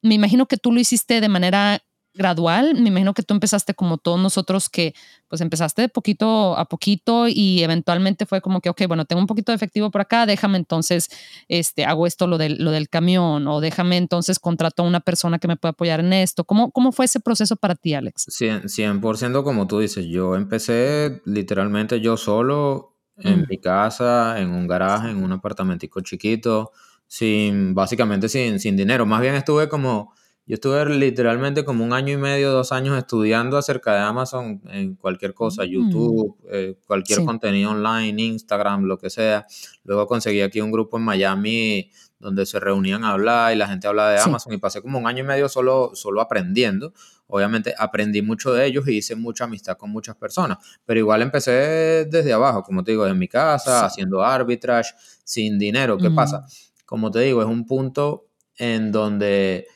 me 0.00 0.14
imagino 0.14 0.46
que 0.46 0.56
tú 0.56 0.72
lo 0.72 0.80
hiciste 0.80 1.20
de 1.20 1.28
manera 1.28 1.82
gradual. 2.14 2.74
Me 2.74 2.88
imagino 2.88 3.12
que 3.12 3.22
tú 3.22 3.34
empezaste 3.34 3.74
como 3.74 3.98
todos 3.98 4.20
nosotros 4.20 4.68
que 4.68 4.94
pues 5.28 5.40
empezaste 5.40 5.82
de 5.82 5.88
poquito 5.88 6.56
a 6.56 6.66
poquito 6.66 7.26
y 7.28 7.62
eventualmente 7.62 8.24
fue 8.24 8.40
como 8.40 8.60
que, 8.60 8.70
ok, 8.70 8.82
bueno, 8.86 9.04
tengo 9.04 9.20
un 9.20 9.26
poquito 9.26 9.52
de 9.52 9.56
efectivo 9.56 9.90
por 9.90 10.00
acá, 10.00 10.26
déjame 10.26 10.58
entonces, 10.58 11.08
este, 11.48 11.84
hago 11.84 12.06
esto, 12.06 12.26
lo 12.26 12.38
del, 12.38 12.62
lo 12.62 12.70
del 12.70 12.88
camión 12.88 13.46
o 13.48 13.60
déjame 13.60 13.96
entonces 13.96 14.38
contrato 14.38 14.82
a 14.82 14.86
una 14.86 15.00
persona 15.00 15.38
que 15.38 15.48
me 15.48 15.56
pueda 15.56 15.70
apoyar 15.70 16.00
en 16.00 16.12
esto. 16.12 16.44
¿Cómo, 16.44 16.70
cómo 16.70 16.92
fue 16.92 17.06
ese 17.06 17.20
proceso 17.20 17.56
para 17.56 17.74
ti, 17.74 17.94
Alex? 17.94 18.28
100%, 18.28 18.64
100% 19.00 19.42
como 19.42 19.66
tú 19.66 19.80
dices, 19.80 20.06
yo 20.06 20.36
empecé 20.36 21.20
literalmente 21.24 22.00
yo 22.00 22.16
solo 22.16 22.96
en 23.16 23.40
mm. 23.40 23.46
mi 23.48 23.58
casa, 23.58 24.40
en 24.40 24.50
un 24.50 24.66
garaje, 24.66 25.10
en 25.10 25.22
un 25.22 25.32
apartamentico 25.32 26.00
chiquito, 26.00 26.72
sin, 27.06 27.74
básicamente 27.74 28.28
sin, 28.28 28.58
sin 28.58 28.76
dinero. 28.76 29.06
Más 29.06 29.20
bien 29.20 29.34
estuve 29.34 29.68
como 29.68 30.12
yo 30.46 30.54
estuve 30.54 30.84
literalmente 30.86 31.64
como 31.64 31.84
un 31.84 31.94
año 31.94 32.12
y 32.12 32.16
medio, 32.18 32.52
dos 32.52 32.70
años 32.70 32.98
estudiando 32.98 33.56
acerca 33.56 33.94
de 33.94 34.00
Amazon 34.00 34.60
en 34.68 34.94
cualquier 34.94 35.32
cosa, 35.32 35.62
mm. 35.62 35.66
YouTube, 35.66 36.36
eh, 36.50 36.76
cualquier 36.86 37.24
contenido 37.24 37.70
online, 37.70 38.22
Instagram, 38.22 38.84
lo 38.84 38.98
que 38.98 39.08
sea. 39.08 39.46
Luego 39.84 40.06
conseguí 40.06 40.42
aquí 40.42 40.60
un 40.60 40.70
grupo 40.70 40.98
en 40.98 41.04
Miami 41.04 41.90
donde 42.18 42.44
se 42.44 42.60
reunían 42.60 43.04
a 43.04 43.12
hablar 43.12 43.54
y 43.54 43.56
la 43.56 43.68
gente 43.68 43.86
hablaba 43.86 44.10
de 44.10 44.18
Amazon 44.18 44.52
y 44.52 44.58
pasé 44.58 44.82
como 44.82 44.98
un 44.98 45.06
año 45.06 45.24
y 45.24 45.26
medio 45.26 45.48
solo, 45.48 45.92
solo 45.94 46.20
aprendiendo. 46.20 46.92
Obviamente 47.26 47.74
aprendí 47.78 48.20
mucho 48.20 48.52
de 48.52 48.66
ellos 48.66 48.86
y 48.86 48.98
hice 48.98 49.16
mucha 49.16 49.44
amistad 49.44 49.78
con 49.78 49.90
muchas 49.90 50.14
personas, 50.16 50.58
pero 50.84 51.00
igual 51.00 51.22
empecé 51.22 52.06
desde 52.10 52.32
abajo, 52.34 52.62
como 52.62 52.84
te 52.84 52.90
digo, 52.92 53.06
en 53.06 53.18
mi 53.18 53.28
casa, 53.28 53.86
haciendo 53.86 54.22
arbitrage, 54.22 54.92
sin 55.24 55.58
dinero. 55.58 55.96
¿Qué 55.96 56.10
pasa? 56.10 56.44
Como 56.84 57.10
te 57.10 57.20
digo, 57.20 57.40
es 57.40 57.48
un 57.48 57.64
punto 57.66 58.26
en 58.56 58.92
donde 58.92 59.66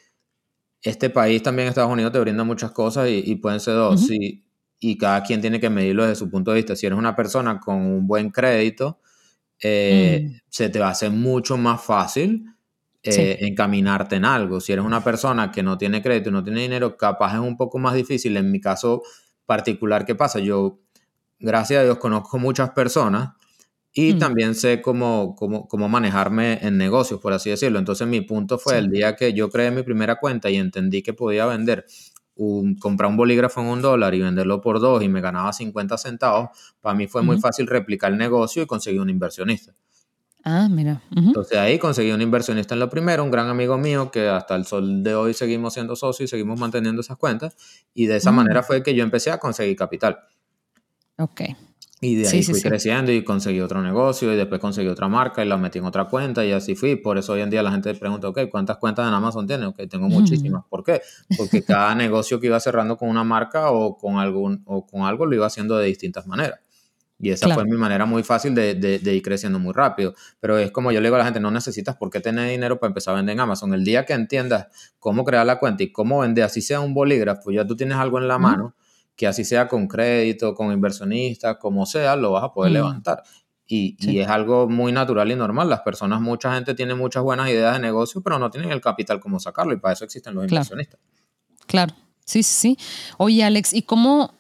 este 0.83 1.11
país 1.11 1.43
también, 1.43 1.69
Estados 1.69 1.93
Unidos, 1.93 2.13
te 2.13 2.21
brinda 2.21 2.45
muchas 2.45 2.71
cosas 2.71 3.09
y, 3.11 3.35
pueden 3.37 3.61
ser 3.61 3.75
dos. 3.75 4.09
y, 4.11 4.99
cada 4.99 5.23
quien 5.23 5.41
tiene 5.41 5.59
que 5.59 5.71
medirlo 5.71 6.05
desde 6.05 6.17
su 6.17 6.31
punto 6.31 6.53
de 6.53 6.59
vista. 6.59 6.77
Si 6.77 6.87
eres 6.87 6.99
una 6.99 7.17
persona 7.17 7.59
con 7.59 7.77
un 7.77 8.07
buen 8.07 8.31
crédito, 8.31 9.01
eh, 9.61 10.29
mm. 10.29 10.37
se 10.49 10.69
te 10.69 10.79
va 10.79 10.89
a 10.89 10.91
hacer 10.91 11.11
mucho 11.11 11.57
más 11.57 11.83
fácil 11.83 12.45
eh, 13.03 13.39
encaminarte 13.41 14.17
en 14.17 14.25
algo. 14.25 14.61
Si 14.61 14.73
eres 14.73 14.85
una 14.85 15.03
persona 15.03 15.51
que 15.51 15.63
no 15.63 15.79
tiene 15.79 16.03
crédito 16.03 16.31
y 16.31 16.33
no 16.33 16.45
tiene 16.45 16.61
dinero, 16.61 16.97
capaz 16.97 17.35
es 17.35 17.41
un 17.41 17.57
poco 17.57 17.79
más 17.79 17.95
difícil. 17.95 18.37
En 18.37 18.51
mi 18.51 18.61
caso 18.61 19.03
particular, 19.47 20.05
¿qué 20.05 20.15
pasa? 20.15 20.39
Yo 20.39 20.81
gracias 21.39 21.81
a 21.81 21.85
Dios 21.85 21.99
conozco 21.99 22.39
muchas 22.39 22.71
personas 22.71 23.31
y 24.01 24.15
mm. 24.15 24.19
también 24.21 24.55
sé 24.55 24.81
cómo, 24.81 25.35
cómo, 25.35 25.67
cómo, 25.67 25.89
manejarme 25.89 26.61
en 26.63 26.79
negocios, 26.79 27.21
por 27.21 27.33
así 27.33 27.51
decirlo. 27.51 27.81
Entonces 27.81 28.07
mi 28.07 28.21
punto 28.21 28.57
fue 28.57 28.79
el 28.79 28.91
día 28.91 29.17
que 29.17 29.33
yo 29.33 29.51
creé 29.51 29.73
mi 29.73 29.83
primera 29.83 30.21
cuenta 30.21 30.49
y 30.51 30.57
entendí 30.57 31.03
que 31.03 31.15
podía 31.15 31.47
vender, 31.47 31.85
un, 32.37 32.77
comprar 32.77 33.11
un 33.11 33.17
bolígrafo 33.17 33.61
en 33.61 33.67
un 33.67 33.83
dólar 33.83 34.15
y 34.15 34.21
venderlo 34.21 34.61
por 34.61 34.79
dos 34.79 35.03
y 35.03 35.09
me 35.09 35.21
ganaba 35.21 35.53
50 35.53 35.99
centavos, 35.99 36.51
para 36.81 36.95
mí 36.95 37.09
fue 37.09 37.23
muy 37.23 37.41
fácil 37.41 37.67
replicar 37.67 38.13
el 38.13 38.19
negocio 38.19 38.63
y 38.63 38.67
conseguir 38.67 39.01
un 39.01 39.11
inversionista. 39.11 39.75
Ah, 40.45 40.69
mira. 40.71 41.03
Entonces 41.17 41.59
ahí 41.59 41.81
conseguí 41.81 42.13
un 42.13 42.23
inversionista 42.23 42.75
en 42.75 42.81
lo 42.81 42.89
primero, 42.89 43.25
un 43.25 43.33
gran 43.33 43.49
amigo 43.49 43.77
mío 43.79 44.13
que 44.13 44.29
hasta 44.29 44.55
el 44.55 44.65
sol 44.65 45.03
de 45.03 45.17
hoy 45.17 45.35
seguimos 45.35 45.75
siendo 45.75 45.97
socios 45.97 46.29
y 46.29 46.31
seguimos 46.31 46.61
manteniendo 46.61 47.01
esas 47.01 47.17
cuentas. 47.17 47.57
Y 47.95 48.07
de 48.07 48.19
esa 48.19 48.31
mm. 48.31 48.37
manera 48.37 48.63
fue 48.63 48.85
que 48.85 48.95
yo 48.95 49.03
empecé 49.03 49.33
a 49.33 49.39
conseguir 49.39 49.77
capital. 49.77 50.21
Ok. 51.19 51.41
Y 52.01 52.15
de 52.15 52.29
ahí 52.29 52.43
fui 52.45 52.61
creciendo 52.63 53.11
y 53.11 53.25
conseguí 53.25 53.61
otro 53.61 53.83
negocio 53.83 54.33
y 54.33 54.37
después 54.37 54.61
conseguí 54.61 54.87
otra 54.89 55.09
marca 55.09 55.45
y 55.45 55.49
la 55.49 55.57
metí 55.57 55.79
en 55.79 55.85
otra 55.85 56.05
cuenta 56.05 56.45
y 56.45 56.53
así 56.53 56.77
fui. 56.77 56.95
Por 56.95 57.19
eso 57.19 57.33
hoy 57.33 57.41
en 57.41 57.51
día 57.51 57.63
la 57.63 57.73
gente 57.73 57.93
pregunta, 57.95 58.29
ok, 58.29 58.43
¿cuántas 58.51 58.77
cuentas 58.77 59.09
en 59.09 59.15
Amazon 59.15 59.47
tienes? 59.49 59.69
Ok, 59.69 59.81
tengo 59.91 60.09
muchísimas. 60.09 60.65
¿Por 60.69 60.85
qué? 60.85 61.03
Porque 61.37 61.63
cada 61.65 61.95
negocio 61.97 62.39
que 62.39 62.47
iba 62.47 62.61
cerrando 62.61 62.97
con 62.97 63.09
una 63.09 63.25
marca 63.25 63.73
o 63.73 63.97
con, 63.99 64.19
algún, 64.19 64.63
o 64.67 64.87
con 64.87 65.03
algo 65.03 65.27
lo 65.27 65.35
iba 65.35 65.47
haciendo 65.47 65.77
de 65.77 65.87
distintas 65.87 66.27
maneras. 66.27 66.61
Y 67.21 67.31
esa 67.31 67.53
fue 67.53 67.65
mi 67.65 67.77
manera 67.77 68.07
muy 68.07 68.23
fácil 68.23 68.55
de, 68.55 68.77
de, 68.77 69.15
ir 69.15 69.23
creciendo 69.23 69.59
muy 69.59 69.73
rápido. 69.73 70.15
Pero 70.39 70.57
es 70.57 70.71
como 70.71 70.93
yo 70.93 71.01
le 71.01 71.09
digo 71.09 71.17
a 71.17 71.19
la 71.19 71.25
gente, 71.25 71.41
no 71.41 71.51
necesitas 71.51 71.97
por 71.97 72.11
qué 72.11 72.21
tener 72.21 72.49
dinero 72.49 72.79
para 72.79 72.91
empezar 72.91 73.15
a 73.15 73.17
vender 73.17 73.33
en 73.33 73.41
Amazon. 73.41 73.75
El 73.75 73.83
día 73.83 74.07
que 74.07 74.13
entiendas 74.13 74.69
cómo 75.01 75.25
crear 75.25 75.45
la 75.45 75.59
cuenta 75.59 75.83
y 75.83 75.91
cómo 75.91 76.21
vender, 76.21 76.45
así 76.45 76.63
sea 76.63 76.79
un 76.79 76.95
bolígrafo, 76.95 77.51
ya 77.51 77.67
tú 77.67 77.75
tienes 77.75 77.99
algo 77.99 78.19
en 78.19 78.29
la 78.29 78.39
mano 78.39 78.77
que 79.19 79.27
así 79.27 79.45
sea 79.45 79.67
con 79.67 79.89
crédito, 79.89 80.55
con 80.55 80.73
inversionistas, 80.73 81.57
como 81.57 81.85
sea, 81.87 82.15
lo 82.15 82.31
vas 82.31 82.45
a 82.45 82.53
poder 82.53 82.71
mm. 82.71 82.75
levantar. 82.75 83.23
Y, 83.67 83.97
y, 83.99 84.21
es 84.21 84.29
algo 84.29 84.69
muy 84.69 84.93
natural 84.93 85.31
y 85.33 85.35
normal. 85.35 85.69
Las 85.69 85.81
personas, 85.81 86.21
mucha 86.21 86.55
gente 86.55 86.73
tiene 86.73 86.95
muchas 86.95 87.25
buenas 87.25 87.51
ideas 87.51 87.75
de 87.75 87.81
negocio, 87.81 88.23
pero 88.23 88.39
no 88.39 88.49
tienen 88.49 88.71
el 88.71 88.81
capital 88.81 89.19
como 89.19 89.41
sacarlo 89.41 89.75
y 89.75 89.79
para 89.79 89.95
eso 89.95 90.05
existen 90.05 90.37
los 90.37 90.45
inversionistas. 90.45 91.01
Claro, 91.67 91.95
sí, 92.25 92.45
sí. 92.45 92.79
Oye, 93.17 93.43
Alex, 93.43 93.75
¿y 93.75 93.83
cómo 93.83 94.35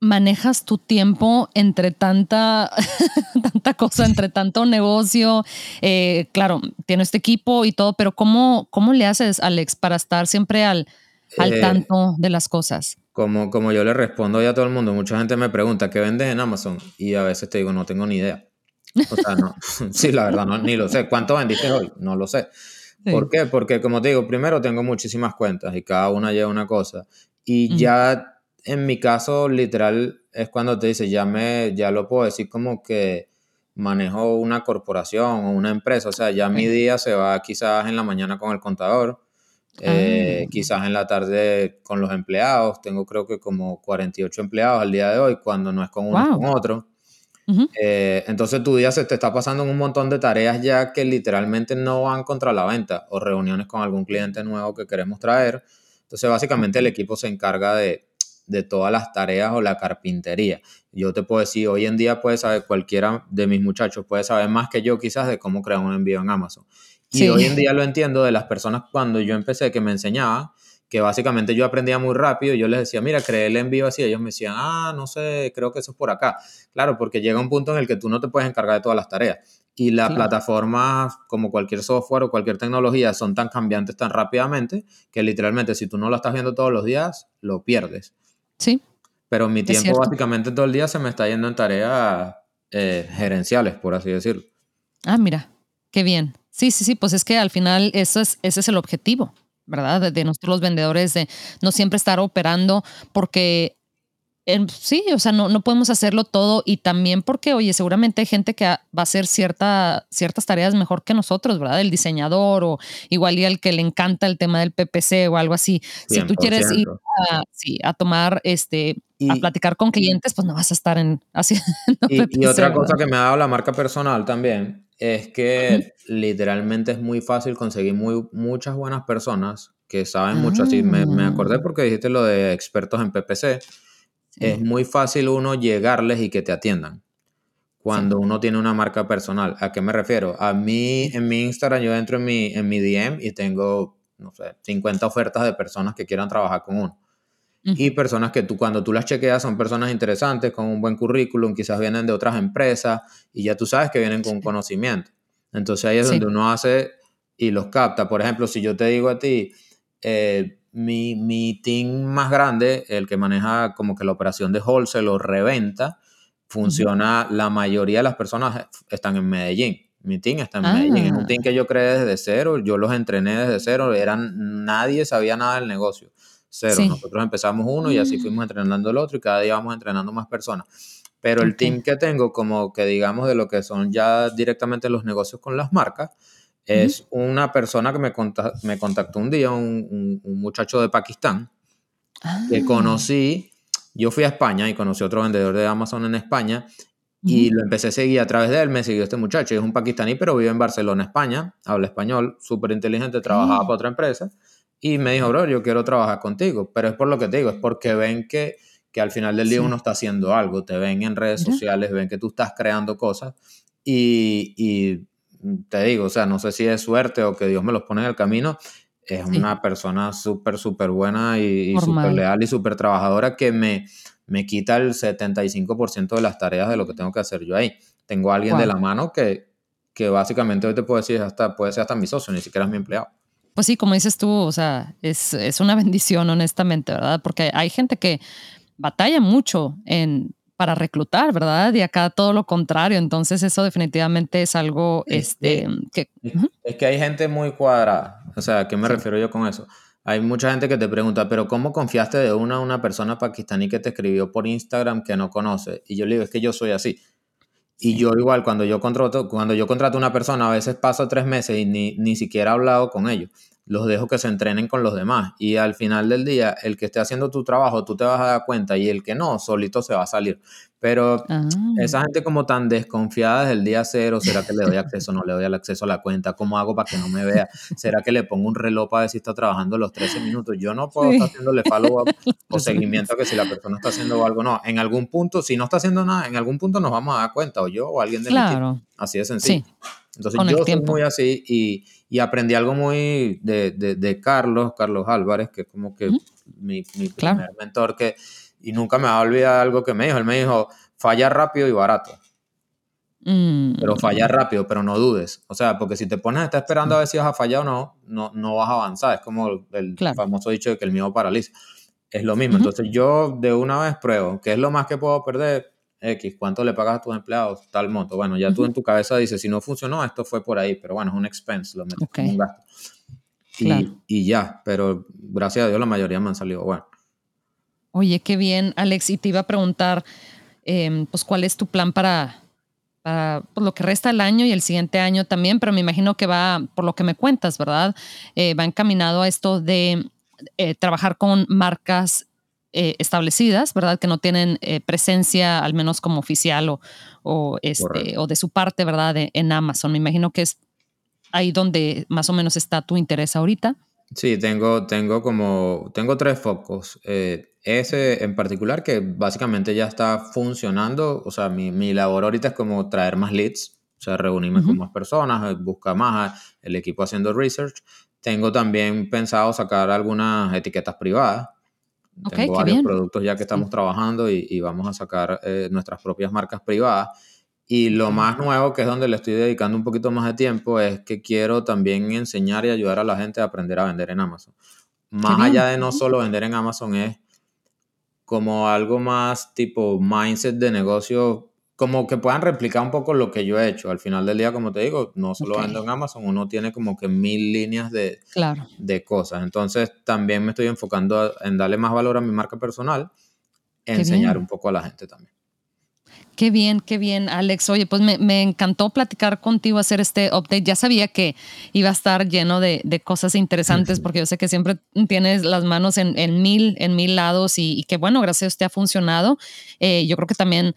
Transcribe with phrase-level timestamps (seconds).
[0.00, 2.68] manejas tu tiempo entre tanta,
[3.52, 5.44] tanta cosa, entre tanto negocio?
[5.82, 10.26] Eh, claro, tienes este equipo y todo, pero ¿cómo, cómo le haces, Alex, para estar
[10.26, 10.88] siempre al,
[11.38, 12.96] al eh, tanto de las cosas?
[13.12, 16.00] Como, como yo le respondo ya a todo el mundo, mucha gente me pregunta, ¿qué
[16.00, 16.78] vendes en Amazon?
[16.98, 18.48] Y a veces te digo, no tengo ni idea.
[19.10, 19.54] O sea, no,
[19.92, 21.08] sí, la verdad, no, ni lo sé.
[21.08, 21.92] ¿Cuánto vendiste hoy?
[21.98, 22.48] No lo sé.
[23.10, 23.46] ¿Por qué?
[23.46, 27.06] Porque como te digo, primero tengo muchísimas cuentas y cada una lleva una cosa.
[27.44, 32.24] Y ya en mi caso, literal, es cuando te dice, ya, me, ya lo puedo
[32.24, 33.30] decir como que
[33.74, 36.10] manejo una corporación o una empresa.
[36.10, 39.20] O sea, ya mi día se va quizás en la mañana con el contador
[39.80, 40.48] eh, ah.
[40.50, 45.10] Quizás en la tarde con los empleados, tengo creo que como 48 empleados al día
[45.10, 46.86] de hoy, cuando no es con uno con otro.
[47.80, 51.04] Eh, entonces tu día se te está pasando en un montón de tareas ya que
[51.04, 55.64] literalmente no van contra la venta o reuniones con algún cliente nuevo que queremos traer.
[56.02, 58.08] Entonces básicamente el equipo se encarga de,
[58.50, 60.60] de todas las tareas o la carpintería.
[60.92, 64.48] Yo te puedo decir, hoy en día puede saber, cualquiera de mis muchachos puede saber
[64.48, 66.66] más que yo quizás de cómo crear un envío en Amazon.
[67.12, 70.54] Y hoy en día lo entiendo de las personas cuando yo empecé que me enseñaba,
[70.88, 74.20] que básicamente yo aprendía muy rápido, yo les decía, mira, creé el envío así, ellos
[74.20, 76.36] me decían, ah, no sé, creo que eso es por acá.
[76.72, 78.96] Claro, porque llega un punto en el que tú no te puedes encargar de todas
[78.96, 79.38] las tareas.
[79.76, 85.22] Y las plataformas, como cualquier software o cualquier tecnología, son tan cambiantes tan rápidamente que
[85.22, 88.14] literalmente si tú no lo estás viendo todos los días, lo pierdes.
[88.58, 88.82] Sí.
[89.28, 92.34] Pero mi tiempo básicamente todo el día se me está yendo en tareas
[92.72, 94.42] eh, gerenciales, por así decirlo.
[95.06, 95.48] Ah, mira,
[95.92, 96.34] qué bien.
[96.50, 99.32] Sí, sí, sí, pues es que al final eso es, ese es el objetivo,
[99.66, 100.12] ¿verdad?
[100.12, 101.28] De, nosotros los vendedores, de
[101.62, 103.76] no siempre estar operando porque
[104.68, 108.54] sí, o sea, no, no podemos hacerlo todo y también porque, oye, seguramente hay gente
[108.54, 111.80] que va a hacer cierta, ciertas tareas mejor que nosotros, ¿verdad?
[111.80, 115.54] El diseñador o igual y al que le encanta el tema del PPC o algo
[115.54, 115.82] así.
[116.08, 116.88] Si tú quieres ir
[117.30, 118.96] a, sí, a tomar, este,
[119.28, 121.64] a platicar con clientes, pues no vas a estar en haciendo
[122.08, 126.92] y, y otra cosa que me ha dado la marca personal también es que literalmente
[126.92, 130.62] es muy fácil conseguir muy, muchas buenas personas que saben mucho.
[130.62, 131.60] Así me, me, acordé ah.
[131.62, 133.60] porque dijiste lo de expertos en PPC.
[134.38, 137.02] Es muy fácil uno llegarles y que te atiendan
[137.78, 139.56] cuando uno tiene una marca personal.
[139.58, 140.36] ¿A qué me refiero?
[140.38, 144.32] A mí, en mi Instagram, yo entro en mi, en mi DM y tengo, no
[144.34, 147.00] sé, 50 ofertas de personas que quieran trabajar con uno
[147.62, 151.54] y personas que tú cuando tú las chequeas son personas interesantes con un buen currículum,
[151.54, 155.10] quizás vienen de otras empresas y ya tú sabes que vienen con conocimiento.
[155.52, 156.92] Entonces ahí es donde uno hace
[157.36, 158.08] y los capta.
[158.08, 159.52] Por ejemplo, si yo te digo a ti,
[160.00, 165.08] eh, mi, mi, team más grande, el que maneja como que la operación de wholesale
[165.08, 165.98] o reventa,
[166.46, 169.76] funciona, la mayoría de las personas están en Medellín.
[170.02, 171.06] Mi team está en Medellín.
[171.06, 171.26] Es un ah.
[171.26, 175.56] team que yo creé desde cero, yo los entrené desde cero, eran, nadie sabía nada
[175.56, 176.10] del negocio
[176.50, 176.76] cero.
[176.88, 178.20] Nosotros empezamos uno y así mm.
[178.20, 180.66] fuimos entrenando el otro y cada día vamos entrenando más personas.
[181.20, 185.04] Pero el team que tengo, como que digamos de lo que son ya directamente los
[185.04, 186.10] negocios con las marcas,
[186.66, 188.12] es una persona que me,
[188.62, 191.50] me contactó un día, un, muchacho de Pakistán,
[192.48, 192.64] que ah.
[192.66, 193.52] conocí.
[193.92, 196.66] Yo fui a España y conocí a otro vendedor de Amazon en España
[197.22, 198.68] y lo empecé a seguir a través de él.
[198.70, 202.70] Me siguió este muchacho, es un pakistaní, pero vive en Barcelona, España, habla español, súper
[202.70, 203.62] inteligente, trabajaba ah.
[203.62, 204.30] para otra empresa.
[204.80, 206.72] Y me dijo, bro, yo quiero trabajar contigo.
[206.72, 208.56] Pero es por lo que te digo, es porque ven que,
[208.90, 210.64] que al final del día uno está haciendo algo.
[210.64, 213.34] Te ven en redes sociales, ven que tú estás creando cosas.
[213.84, 215.06] Y, y,
[215.68, 218.02] te digo, o sea, no sé si es suerte o que Dios me los pone
[218.02, 218.58] en el camino.
[219.02, 223.86] Es una persona súper, súper buena y, súper leal y súper trabajadora que me,
[224.26, 227.76] me quita el 75% de las tareas de lo que tengo que hacer yo ahí.
[228.06, 229.50] Tengo a alguien de la mano que,
[229.92, 232.70] que básicamente hoy te puedo decir, hasta, puede ser hasta mi socio, ni siquiera es
[232.70, 233.08] mi empleado.
[233.60, 237.20] Pues sí, como dices tú, o sea, es, es una bendición, honestamente, ¿verdad?
[237.22, 238.18] Porque hay gente que
[238.78, 241.74] batalla mucho en para reclutar, ¿verdad?
[241.74, 242.96] Y acá todo lo contrario.
[242.96, 246.08] Entonces eso definitivamente es algo este, que...
[246.64, 248.24] Es que hay gente muy cuadrada.
[248.34, 249.66] O sea, ¿a qué me refiero yo con eso?
[250.04, 253.68] Hay mucha gente que te pregunta, pero ¿cómo confiaste de una a una persona pakistaní
[253.68, 255.82] que te escribió por Instagram que no conoce?
[255.86, 256.98] Y yo le digo, es que yo soy así.
[257.80, 261.08] Y yo igual, cuando yo contrato, cuando yo contrato a una persona, a veces paso
[261.08, 263.30] tres meses y ni, ni siquiera he hablado con ellos
[263.70, 265.32] los dejo que se entrenen con los demás.
[265.38, 268.24] Y al final del día, el que esté haciendo tu trabajo, tú te vas a
[268.24, 270.40] dar cuenta y el que no, solito se va a salir.
[270.80, 271.48] Pero ah.
[271.78, 275.14] esa gente como tan desconfiada desde el día cero, ¿será que le doy acceso o
[275.14, 276.32] no le doy el acceso a la cuenta?
[276.32, 277.48] ¿Cómo hago para que no me vea?
[277.76, 280.56] ¿Será que le pongo un reloj para ver si está trabajando los 13 minutos?
[280.58, 282.12] Yo no puedo estar haciéndole follow-up
[282.50, 284.60] o seguimiento a que si la persona está haciendo algo no.
[284.64, 287.32] En algún punto, si no está haciendo nada, en algún punto nos vamos a dar
[287.32, 288.70] cuenta, o yo o alguien de claro.
[288.70, 288.86] equipo.
[288.96, 289.64] Así de sencillo.
[290.16, 295.06] Entonces yo soy muy así y, y, aprendí algo muy de, de, de, Carlos, Carlos
[295.08, 296.10] Álvarez, que es como que
[296.58, 298.16] mi, mi primer mentor, que,
[298.60, 300.18] y nunca me va a olvidar algo que me dijo.
[300.18, 302.10] Él me dijo, falla rápido y barato.
[303.20, 303.74] Mm.
[303.78, 305.42] Pero falla rápido, pero no dudes.
[305.46, 307.62] O sea, porque si te pones a estar esperando a ver si vas a fallar
[307.62, 309.14] o no, no, no vas a avanzar.
[309.14, 311.52] Es como el famoso dicho de que el miedo paraliza.
[312.10, 312.56] Es lo mismo.
[312.56, 315.72] Entonces yo de una vez pruebo, ¿qué es lo más que puedo perder?
[316.00, 317.68] X, ¿cuánto le pagas a tus empleados?
[317.70, 318.16] Tal monto.
[318.16, 320.94] Bueno, ya tú en tu cabeza dices, si no funcionó, esto fue por ahí, pero
[320.94, 322.62] bueno, es un expense, lo metes como un gasto.
[324.06, 326.86] Y, ya, pero gracias a Dios la mayoría me han salido bueno.
[327.92, 330.04] Oye, qué bien, Alex, y te iba a preguntar,
[330.64, 332.40] em, pues, ¿cuál es tu plan para,
[333.02, 335.60] para pues, lo que resta el año y el siguiente año también?
[335.60, 337.94] Pero me imagino que va, por lo que me cuentas, ¿verdad?
[338.36, 340.08] Eh, va encaminado a esto de
[340.56, 342.26] eh, trabajar con marcas
[342.72, 343.98] eh, establecidas, ¿verdad?
[343.98, 346.80] Que no tienen eh, presencia, al menos como oficial o,
[347.22, 349.14] o, este, o de su parte, ¿verdad?
[349.16, 349.92] en Amazon.
[349.92, 350.58] Me imagino que es
[351.32, 353.76] ahí donde más o menos está tu interés ahorita.
[354.14, 357.00] Sí, tengo, tengo como, tengo tres focos.
[357.04, 362.48] Eh, ese en particular que básicamente ya está funcionando, o sea, mi, mi, labor ahorita
[362.48, 367.02] es como traer más leads, o sea, reunirme con más personas, buscar más, el equipo
[367.02, 367.82] haciendo research.
[368.20, 371.48] Tengo también pensado sacar algunas etiquetas privadas,
[372.34, 376.60] tengo varios productos ya que estamos trabajando y, vamos a sacar eh, nuestras propias marcas
[376.60, 377.08] privadas.
[377.66, 380.80] Y lo más nuevo, que es donde le estoy dedicando un poquito más de tiempo,
[380.80, 384.18] es que quiero también enseñar y ayudar a la gente a aprender a vender en
[384.18, 384.54] Amazon.
[385.10, 387.20] Más allá de no solo vender en Amazon, es
[388.24, 391.49] como algo más tipo mindset de negocio
[391.80, 393.90] como que puedan replicar un poco lo que yo he hecho.
[393.90, 396.94] Al final del día, como te digo, no solo vendo en Amazon, uno tiene como
[396.94, 398.20] que mil líneas de,
[398.76, 399.42] de cosas.
[399.42, 403.10] Entonces, también me estoy enfocando en darle más valor a mi marca personal,
[403.86, 405.32] enseñar un poco a la gente también.
[406.36, 407.70] Qué bien, qué bien, Alex.
[407.70, 410.62] Oye, pues me, encantó platicar contigo, hacer este update.
[410.62, 411.34] Ya sabía que
[411.72, 414.76] iba a estar lleno de, cosas interesantes, porque yo sé que siempre
[415.08, 418.70] tienes las manos en, mil, en mil lados y, que bueno, gracias a usted ha
[418.70, 419.38] funcionado.
[419.80, 420.74] Eh, yo creo que también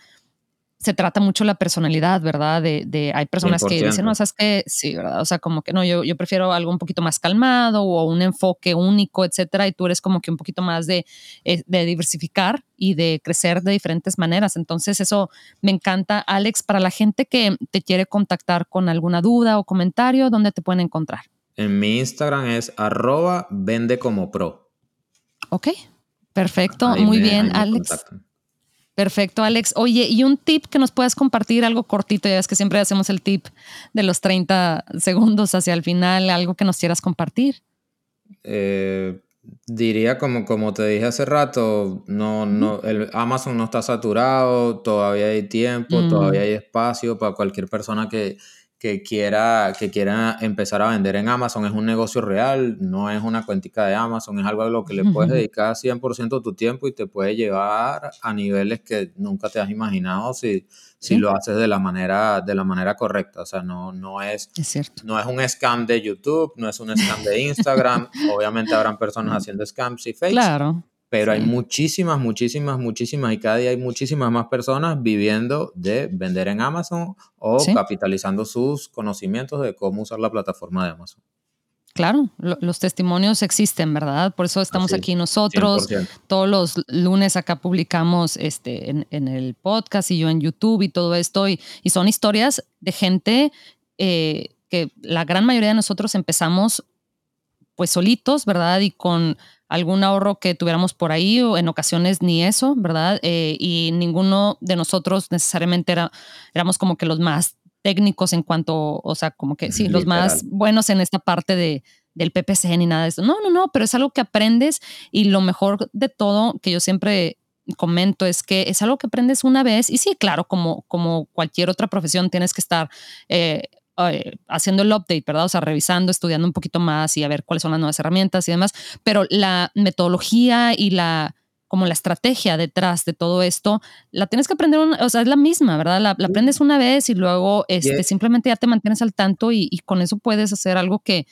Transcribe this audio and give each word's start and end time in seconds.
se 0.84 0.94
trata 0.94 1.22
mucho 1.22 1.46
la 1.46 1.56
personalidad, 1.56 2.22
¿verdad? 2.22 2.62
De, 2.62 2.84
de 2.86 3.14
hay 3.16 3.26
personas 3.26 3.64
que 3.64 3.82
dicen, 3.82 4.04
no, 4.04 4.14
sabes 4.16 4.34
que 4.34 4.64
sí, 4.68 4.94
¿verdad? 4.94 5.22
O 5.22 5.26
sea, 5.26 5.40
como 5.40 5.62
que 5.62 5.72
no, 5.72 5.86
yo, 5.86 6.04
yo 6.04 6.18
prefiero 6.18 6.52
algo 6.52 6.72
un 6.72 6.78
poquito 6.78 7.02
más 7.02 7.20
calmado 7.20 7.84
o 7.84 8.04
un 8.04 8.22
enfoque 8.22 8.76
único, 8.76 9.24
etcétera, 9.24 9.66
y 9.66 9.72
tú 9.72 9.86
eres 9.86 10.02
como 10.02 10.20
que 10.20 10.30
un 10.30 10.36
poquito 10.36 10.62
más 10.62 10.86
de, 10.86 11.06
eh, 11.46 11.64
de 11.66 11.86
diversificar 11.86 12.66
y 12.76 12.96
de 12.96 13.22
crecer 13.24 13.62
de 13.62 13.72
diferentes 13.72 14.18
maneras. 14.18 14.58
Entonces, 14.58 15.00
eso 15.00 15.30
me 15.62 15.72
encanta. 15.72 16.20
Alex, 16.20 16.64
para 16.64 16.82
la 16.82 16.90
gente 16.90 17.26
que 17.28 17.56
te 17.72 17.82
quiere 17.82 18.06
contactar 18.06 18.68
con 18.68 18.90
alguna 18.90 19.22
duda 19.22 19.60
o 19.60 19.64
comentario, 19.64 20.30
¿dónde 20.30 20.52
te 20.52 20.62
pueden 20.62 20.82
encontrar? 20.82 21.22
En 21.56 21.80
mi 21.80 22.00
Instagram 22.00 22.48
es 22.48 22.74
arroba 22.76 23.48
vende 23.50 24.00
como 24.00 24.32
pro. 24.32 24.70
Ok, 25.50 25.70
perfecto, 26.34 26.90
muy 26.98 27.22
bien, 27.22 27.56
Alex. 27.56 28.06
Perfecto, 28.96 29.44
Alex. 29.44 29.74
Oye, 29.76 30.08
y 30.08 30.24
un 30.24 30.38
tip 30.38 30.66
que 30.68 30.78
nos 30.78 30.92
puedas 30.92 31.16
compartir, 31.16 31.66
algo 31.66 31.84
cortito, 31.84 32.30
ya 32.30 32.38
es 32.38 32.48
que 32.48 32.56
siempre 32.56 32.80
hacemos 32.80 33.10
el 33.10 33.22
tip 33.22 33.48
de 33.94 34.04
los 34.04 34.22
30 34.22 34.86
segundos 35.00 35.56
hacia 35.56 35.74
el 35.74 35.82
final, 35.82 36.30
algo 36.30 36.54
que 36.54 36.66
nos 36.66 36.78
quieras 36.78 37.02
compartir. 37.02 37.64
Eh, 38.44 39.20
diría 39.66 40.18
como, 40.18 40.46
como 40.46 40.74
te 40.74 40.88
dije 40.88 41.06
hace 41.06 41.26
rato, 41.26 42.04
no, 42.08 42.46
no, 42.46 42.82
el 42.84 43.10
Amazon 43.14 43.58
no 43.58 43.64
está 43.64 43.82
saturado, 43.82 44.80
todavía 44.80 45.28
hay 45.28 45.44
tiempo, 45.44 46.00
mm. 46.00 46.10
todavía 46.10 46.42
hay 46.42 46.52
espacio 46.52 47.18
para 47.18 47.34
cualquier 47.34 47.68
persona 47.68 48.10
que, 48.10 48.38
que 48.84 49.02
quiera, 49.02 49.74
que 49.80 49.90
quiera 49.90 50.36
empezar 50.42 50.82
a 50.82 50.90
vender 50.90 51.16
en 51.16 51.30
Amazon 51.30 51.66
es 51.66 51.72
un 51.72 51.86
negocio 51.86 52.20
real, 52.20 52.76
no 52.82 53.10
es 53.10 53.24
una 53.24 53.46
cuentica 53.46 53.86
de 53.86 53.96
Amazon, 53.96 54.40
es 54.40 54.46
algo 54.46 54.64
a 54.64 54.70
lo 54.70 54.84
que 54.84 54.94
le 54.94 55.06
puedes 55.06 55.32
dedicar 55.32 55.74
100% 55.74 56.28
de 56.28 56.42
tu 56.42 56.54
tiempo 56.54 56.86
y 56.90 56.92
te 56.92 57.08
puede 57.08 57.34
llevar 57.34 58.12
a 58.22 58.34
niveles 58.34 58.82
que 58.82 59.14
nunca 59.16 59.48
te 59.48 59.62
has 59.62 59.70
imaginado 59.70 60.34
si, 60.34 60.68
si 61.00 61.16
lo 61.16 61.34
haces 61.34 61.56
de 61.56 61.70
la 61.70 61.80
manera, 61.80 62.42
de 62.42 62.56
la 62.56 62.66
manera 62.66 62.96
correcta. 62.96 63.44
O 63.44 63.46
sea, 63.46 63.64
no, 63.64 63.94
no, 63.94 64.22
es, 64.22 64.50
no 65.06 65.18
es 65.18 65.26
un 65.28 65.40
scam 65.48 65.86
de 65.86 66.02
YouTube, 66.02 66.52
no 66.58 66.68
es 66.68 66.78
un 66.82 66.90
scam 66.90 67.24
de 67.24 67.40
Instagram. 67.40 68.10
Obviamente 68.36 68.76
habrán 68.76 68.98
personas 68.98 69.38
haciendo 69.38 69.66
scams 69.66 70.08
y 70.08 70.14
fakes. 70.14 70.34
Claro 70.34 70.84
pero 71.14 71.32
hay 71.32 71.42
muchísimas, 71.42 72.20
muchísimas, 72.20 72.80
muchísimas 72.80 73.34
y 73.34 73.38
cada 73.38 73.58
día 73.58 73.70
hay 73.70 73.78
muchísimas 73.78 74.32
más 74.32 74.48
personas 74.48 75.00
viviendo 75.04 75.72
de 75.76 76.10
vender 76.12 76.48
en 76.48 76.60
Amazon 76.60 77.16
o 77.38 77.64
capitalizando 77.72 78.46
sus 78.46 78.90
conocimientos 78.90 79.62
de 79.62 79.76
cómo 79.76 80.02
usar 80.02 80.20
la 80.20 80.32
plataforma 80.32 80.84
de 80.86 80.94
Amazon. 80.94 81.22
Claro, 81.94 82.32
los 82.40 82.80
testimonios 82.80 83.44
existen, 83.44 83.94
¿verdad? 83.94 84.34
Por 84.34 84.48
eso 84.48 84.60
estamos 84.60 84.92
aquí 84.92 85.14
nosotros. 85.14 85.88
Todos 86.26 86.50
los 86.50 86.84
lunes 86.88 87.36
acá 87.36 87.58
publicamos 87.58 88.36
este, 88.36 88.90
en, 88.90 89.28
el 89.28 89.54
podcast 89.54 90.10
y 90.10 90.18
yo 90.18 90.32
en 90.32 90.42
YouTube 90.42 90.82
y 90.82 90.90
todo 90.90 91.14
esto. 91.14 91.48
Y, 91.48 91.60
son 91.92 92.08
historias 92.08 92.64
de 92.80 92.92
gente 92.92 93.52
eh, 94.00 94.56
que 94.68 94.92
la 95.04 95.26
gran 95.26 95.46
mayoría 95.46 95.70
de 95.70 95.76
nosotros 95.76 96.16
empezamos 96.16 96.84
pues 97.76 97.92
solitos, 97.92 98.46
¿verdad? 98.46 98.80
Y 98.82 98.92
con 98.92 99.38
algún 99.74 100.04
ahorro 100.04 100.36
que 100.36 100.54
tuviéramos 100.54 100.94
por 100.94 101.12
ahí 101.12 101.42
o 101.42 101.58
en 101.58 101.68
ocasiones 101.68 102.22
ni 102.22 102.44
eso, 102.44 102.76
¿verdad? 102.78 103.20
Eh, 103.24 103.58
y 103.60 103.90
ninguno 103.92 104.60
de 104.62 104.76
nosotros 104.76 105.32
necesariamente 105.32 105.94
era, 105.94 106.12
éramos 106.54 106.78
como 106.78 106.96
que 106.96 107.08
los 107.08 107.20
más 107.20 107.58
técnicos 107.82 108.34
en 108.34 108.44
cuanto, 108.44 109.02
o 109.04 109.16
sea, 109.16 109.32
como 109.32 109.56
que 109.56 109.72
sí, 109.72 109.90
los 109.90 110.06
más 110.06 110.44
buenos 110.46 110.92
en 110.92 111.02
esta 111.02 111.18
parte 111.18 111.56
de, 111.56 111.84
del 112.14 112.30
PPC 112.30 112.66
ni 112.78 112.86
nada 112.86 113.02
de 113.02 113.10
eso. 113.10 113.24
No, 113.24 113.42
no, 113.42 113.50
no, 113.50 113.72
pero 113.74 113.86
es 113.86 113.96
algo 113.96 114.12
que 114.12 114.22
aprendes 114.22 114.80
y 115.12 115.24
lo 115.24 115.42
mejor 115.42 115.90
de 115.92 116.08
todo 116.08 116.60
que 116.62 116.70
yo 116.70 116.80
siempre 116.80 117.40
comento 117.76 118.28
es 118.28 118.44
que 118.44 118.66
es 118.68 118.80
algo 118.84 119.00
que 119.00 119.08
aprendes 119.08 119.44
una 119.44 119.64
vez 119.64 119.90
y 119.90 119.98
sí, 119.98 120.16
claro, 120.20 120.44
como, 120.44 120.84
como 120.88 121.26
cualquier 121.34 121.72
otra 121.72 121.88
profesión 121.88 122.30
tienes 122.30 122.54
que 122.54 122.62
estar 122.62 122.92
eh, 123.28 123.64
eh, 123.98 124.34
haciendo 124.48 124.84
el 124.84 124.92
update, 124.92 125.24
¿verdad? 125.26 125.46
O 125.46 125.50
sea, 125.50 125.62
revisando, 125.62 126.12
estudiando 126.12 126.48
un 126.48 126.54
poquito 126.54 126.80
más 126.80 127.16
y 127.18 127.24
a 127.24 127.28
ver 127.28 127.44
cuáles 127.44 127.62
son 127.62 127.72
las 127.72 127.80
nuevas 127.80 128.00
herramientas 128.00 128.48
y 128.48 128.52
demás, 128.52 128.74
pero 129.04 129.26
la 129.30 129.72
metodología 129.76 130.74
y 130.76 130.92
la 130.92 131.36
como 131.74 131.88
la 131.88 131.94
estrategia 131.94 132.56
detrás 132.56 133.04
de 133.04 133.14
todo 133.14 133.42
esto, 133.42 133.82
la 134.12 134.28
tienes 134.28 134.48
que 134.48 134.54
aprender, 134.54 134.80
o 134.80 135.10
sea, 135.10 135.22
es 135.22 135.28
la 135.28 135.36
misma, 135.36 135.76
¿verdad? 135.76 136.00
La, 136.00 136.12
aprendes 136.12 136.62
una 136.62 136.78
vez 136.78 137.10
y 137.10 137.16
luego 137.16 137.66
este, 137.68 138.04
simplemente 138.04 138.50
ya 138.50 138.56
te 138.58 138.68
mantienes 138.68 139.02
al 139.02 139.12
tanto 139.12 139.52
y, 139.52 139.70
con 139.84 140.00
eso 140.04 140.18
puedes 140.18 140.54
hacer 140.54 140.78
algo 140.78 141.00
que, 141.00 141.26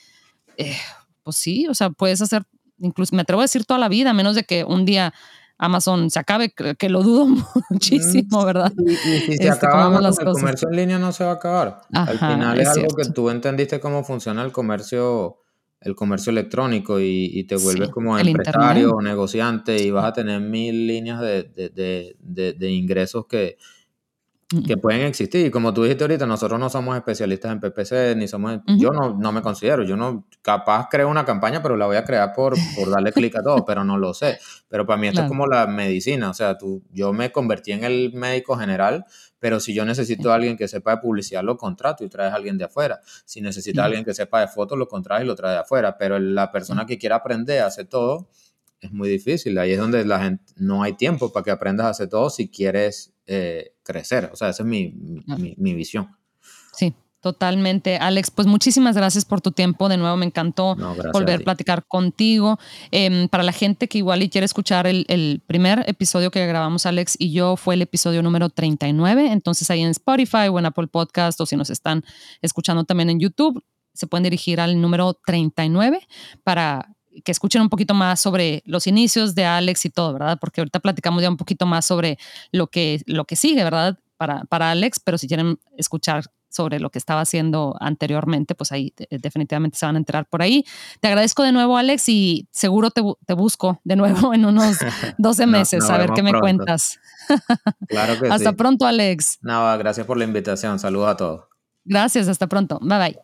eh, 0.56 0.76
pues 1.22 1.36
sí, 1.36 1.68
o 1.68 1.74
sea, 1.74 1.90
puedes 1.90 2.20
hacer, 2.22 2.42
incluso 2.80 3.14
me 3.14 3.22
atrevo 3.22 3.40
a 3.40 3.44
decir 3.44 3.64
toda 3.64 3.78
la 3.78 3.88
vida, 3.88 4.10
a 4.10 4.14
menos 4.14 4.34
de 4.34 4.42
que 4.42 4.64
un 4.64 4.84
día 4.84 5.14
Amazon 5.62 6.10
se 6.10 6.18
acabe, 6.18 6.52
que 6.52 6.88
lo 6.88 7.04
dudo 7.04 7.26
muchísimo, 7.70 8.44
¿verdad? 8.44 8.72
Y, 8.84 8.96
si 8.96 9.36
se 9.36 9.48
este, 9.48 9.66
acaba 9.66 9.96
el 9.96 10.14
comercio 10.16 10.68
en 10.68 10.76
línea 10.76 10.98
no 10.98 11.12
se 11.12 11.22
va 11.22 11.30
a 11.30 11.34
acabar. 11.34 11.82
Al 11.92 12.18
final 12.18 12.60
es, 12.60 12.68
algo 12.68 12.96
que 12.96 13.04
tú 13.10 13.30
entendiste 13.30 13.78
cómo 13.78 14.02
funciona 14.02 14.42
el 14.42 14.50
comercio, 14.50 15.38
el 15.80 15.94
comercio 15.94 16.30
electrónico 16.30 16.98
y, 16.98 17.44
te 17.44 17.54
vuelves 17.54 17.90
como 17.90 18.18
empresario 18.18 18.90
o 18.90 19.00
negociante 19.00 19.80
y 19.80 19.92
vas 19.92 20.06
a 20.06 20.12
tener 20.12 20.40
mil 20.40 20.88
líneas 20.88 21.20
de 21.20 22.72
ingresos 22.72 23.26
que, 23.26 23.56
que 24.66 24.76
pueden 24.76 25.02
existir. 25.02 25.46
Y 25.46 25.50
como 25.50 25.72
tú 25.72 25.82
dijiste 25.82 26.04
ahorita, 26.04 26.26
nosotros 26.26 26.58
no 26.58 26.68
somos 26.68 26.96
especialistas 26.96 27.52
en 27.52 27.60
PPC, 27.60 28.16
ni 28.16 28.28
somos... 28.28 28.60
Yo 28.78 28.90
no, 28.90 29.14
no, 29.14 29.32
me 29.32 29.42
considero, 29.42 29.82
yo 29.82 29.96
no... 29.96 30.26
Capaz 30.42 30.88
creo 30.90 31.08
una 31.08 31.24
campaña, 31.24 31.62
pero 31.62 31.76
la 31.76 31.86
voy 31.86 31.96
a 31.96 32.04
crear 32.04 32.32
por, 32.32 32.54
por 32.76 32.90
darle 32.90 33.12
clic 33.12 33.36
a 33.36 33.42
todo, 33.42 33.64
pero 33.66 33.84
no 33.84 33.98
lo 33.98 34.14
sé. 34.14 34.38
Pero 34.68 34.86
para 34.86 34.96
mí 34.96 35.08
esto 35.08 35.22
es 35.22 35.28
como 35.28 35.46
la 35.46 35.66
medicina, 35.66 36.30
o 36.30 36.34
sea, 36.34 36.58
tú, 36.58 36.82
yo 36.90 37.12
me 37.12 37.32
convertí 37.32 37.72
en 37.72 37.84
el 37.84 38.12
médico 38.12 38.56
general, 38.56 39.04
pero 39.42 39.58
si 39.58 39.74
yo 39.74 39.84
necesito 39.84 40.30
a 40.30 40.36
alguien 40.36 40.56
que 40.56 40.68
sepa 40.68 40.92
de 40.92 40.96
publicidad, 40.98 41.42
lo 41.42 41.56
contrato 41.56 42.04
y 42.04 42.08
traes 42.08 42.32
a 42.32 42.36
alguien 42.36 42.58
de 42.58 42.64
afuera. 42.64 43.00
Si 43.24 43.40
necesitas 43.40 43.82
a 43.82 43.86
alguien 43.86 44.04
que 44.04 44.14
sepa 44.14 44.40
de 44.40 44.46
fotos, 44.46 44.78
lo 44.78 44.86
contratas 44.86 45.24
y 45.24 45.26
lo 45.26 45.34
traes 45.34 45.56
de 45.56 45.60
afuera. 45.62 45.98
Pero 45.98 46.18
la 46.20 46.52
persona 46.52 46.86
que 46.86 46.96
quiera 46.96 47.16
aprender 47.16 47.62
hace 47.62 47.84
todo, 47.84 48.28
es 48.82 48.92
muy 48.92 49.08
difícil. 49.08 49.56
Ahí 49.58 49.72
es 49.72 49.78
donde 49.78 50.04
la 50.04 50.22
gente 50.22 50.44
no 50.56 50.82
hay 50.82 50.94
tiempo 50.94 51.32
para 51.32 51.44
que 51.44 51.50
aprendas 51.52 51.86
a 51.86 51.90
hacer 51.90 52.08
todo 52.08 52.28
si 52.28 52.48
quieres 52.48 53.14
eh, 53.26 53.74
crecer. 53.84 54.28
O 54.32 54.36
sea, 54.36 54.50
esa 54.50 54.64
es 54.64 54.68
mi, 54.68 54.92
mi, 55.56 55.74
visión. 55.74 56.08
Sí, 56.74 56.94
Totalmente, 57.20 57.98
Alex. 57.98 58.32
Pues 58.32 58.48
muchísimas 58.48 58.96
gracias 58.96 59.24
por 59.24 59.40
tu 59.40 59.52
tiempo. 59.52 59.88
De 59.88 59.96
nuevo, 59.96 60.16
me 60.16 60.26
encantó 60.26 60.74
volver 61.12 61.40
a, 61.40 61.44
platicar 61.44 61.86
contigo. 61.86 62.58
Em, 62.90 63.28
para 63.28 63.44
la 63.44 63.52
gente 63.52 63.86
que 63.86 63.98
igual 63.98 64.24
y 64.24 64.28
quiere 64.28 64.44
escuchar 64.44 64.88
el, 64.88 65.06
el, 65.06 65.40
primer 65.46 65.84
episodio 65.86 66.32
que 66.32 66.44
grabamos, 66.44 66.84
Alex 66.84 67.14
y 67.20 67.30
yo, 67.30 67.56
fue 67.56 67.74
el 67.74 67.82
episodio 67.82 68.24
número 68.24 68.50
39. 68.50 69.30
Entonces, 69.30 69.70
ahí 69.70 69.82
en 69.82 69.90
Spotify 69.90 70.48
o 70.50 70.58
en 70.58 70.66
Apple 70.66 70.88
Podcast, 70.88 71.40
o 71.40 71.46
si 71.46 71.54
nos 71.54 71.70
están 71.70 72.02
escuchando 72.40 72.82
también 72.82 73.08
en 73.08 73.20
YouTube, 73.20 73.62
se 73.94 74.08
pueden 74.08 74.24
dirigir 74.24 74.60
al 74.60 74.80
número 74.80 75.14
39 75.24 76.00
para 76.42 76.96
que 77.24 77.32
escuchen 77.32 77.62
un 77.62 77.68
poquito 77.68 77.94
más 77.94 78.20
sobre 78.20 78.62
los 78.66 78.86
inicios 78.86 79.34
de 79.34 79.44
Alex 79.44 79.84
y 79.84 79.90
todo, 79.90 80.12
¿verdad? 80.12 80.38
Porque 80.40 80.60
ahorita 80.60 80.80
platicamos 80.80 81.22
ya 81.22 81.30
un 81.30 81.36
poquito 81.36 81.66
más 81.66 81.86
sobre 81.86 82.18
lo 82.50 82.68
que, 82.68 83.02
lo 83.06 83.24
que 83.24 83.36
sigue, 83.36 83.64
¿verdad? 83.64 83.98
Para, 84.16 84.44
para 84.44 84.70
Alex, 84.70 85.00
pero 85.00 85.18
si 85.18 85.26
quieren 85.26 85.58
escuchar 85.76 86.24
sobre 86.52 86.78
lo 86.78 86.90
que 86.90 86.98
estaba 86.98 87.22
haciendo 87.22 87.76
anteriormente, 87.80 88.54
pues 88.54 88.72
ahí 88.72 88.92
definitivamente 89.10 89.78
se 89.78 89.86
van 89.86 89.96
a 89.96 89.98
enterar 89.98 90.26
por 90.26 90.42
ahí. 90.42 90.64
Te 91.00 91.08
agradezco 91.08 91.42
de 91.42 91.52
nuevo, 91.52 91.76
Alex, 91.76 92.08
y 92.08 92.46
seguro 92.52 92.90
te, 92.90 93.02
te 93.26 93.34
busco 93.34 93.80
de 93.84 93.96
nuevo 93.96 94.34
en 94.34 94.44
unos 94.44 94.76
12 95.18 95.46
meses 95.46 95.88
a 95.88 95.98
ver 95.98 96.10
qué 96.14 96.22
me 96.22 96.38
cuentas. 96.38 97.00
claro 97.88 98.20
que 98.20 98.28
Hasta 98.30 98.52
pronto, 98.52 98.86
Alex. 98.86 99.38
No, 99.42 99.76
gracias 99.78 100.06
por 100.06 100.16
la 100.18 100.24
invitación. 100.24 100.78
Saludos 100.78 101.08
a 101.08 101.16
todos. 101.16 101.44
Gracias, 101.84 102.28
hasta 102.28 102.46
pronto. 102.46 102.78
Bye 102.80 102.98
bye. 102.98 103.22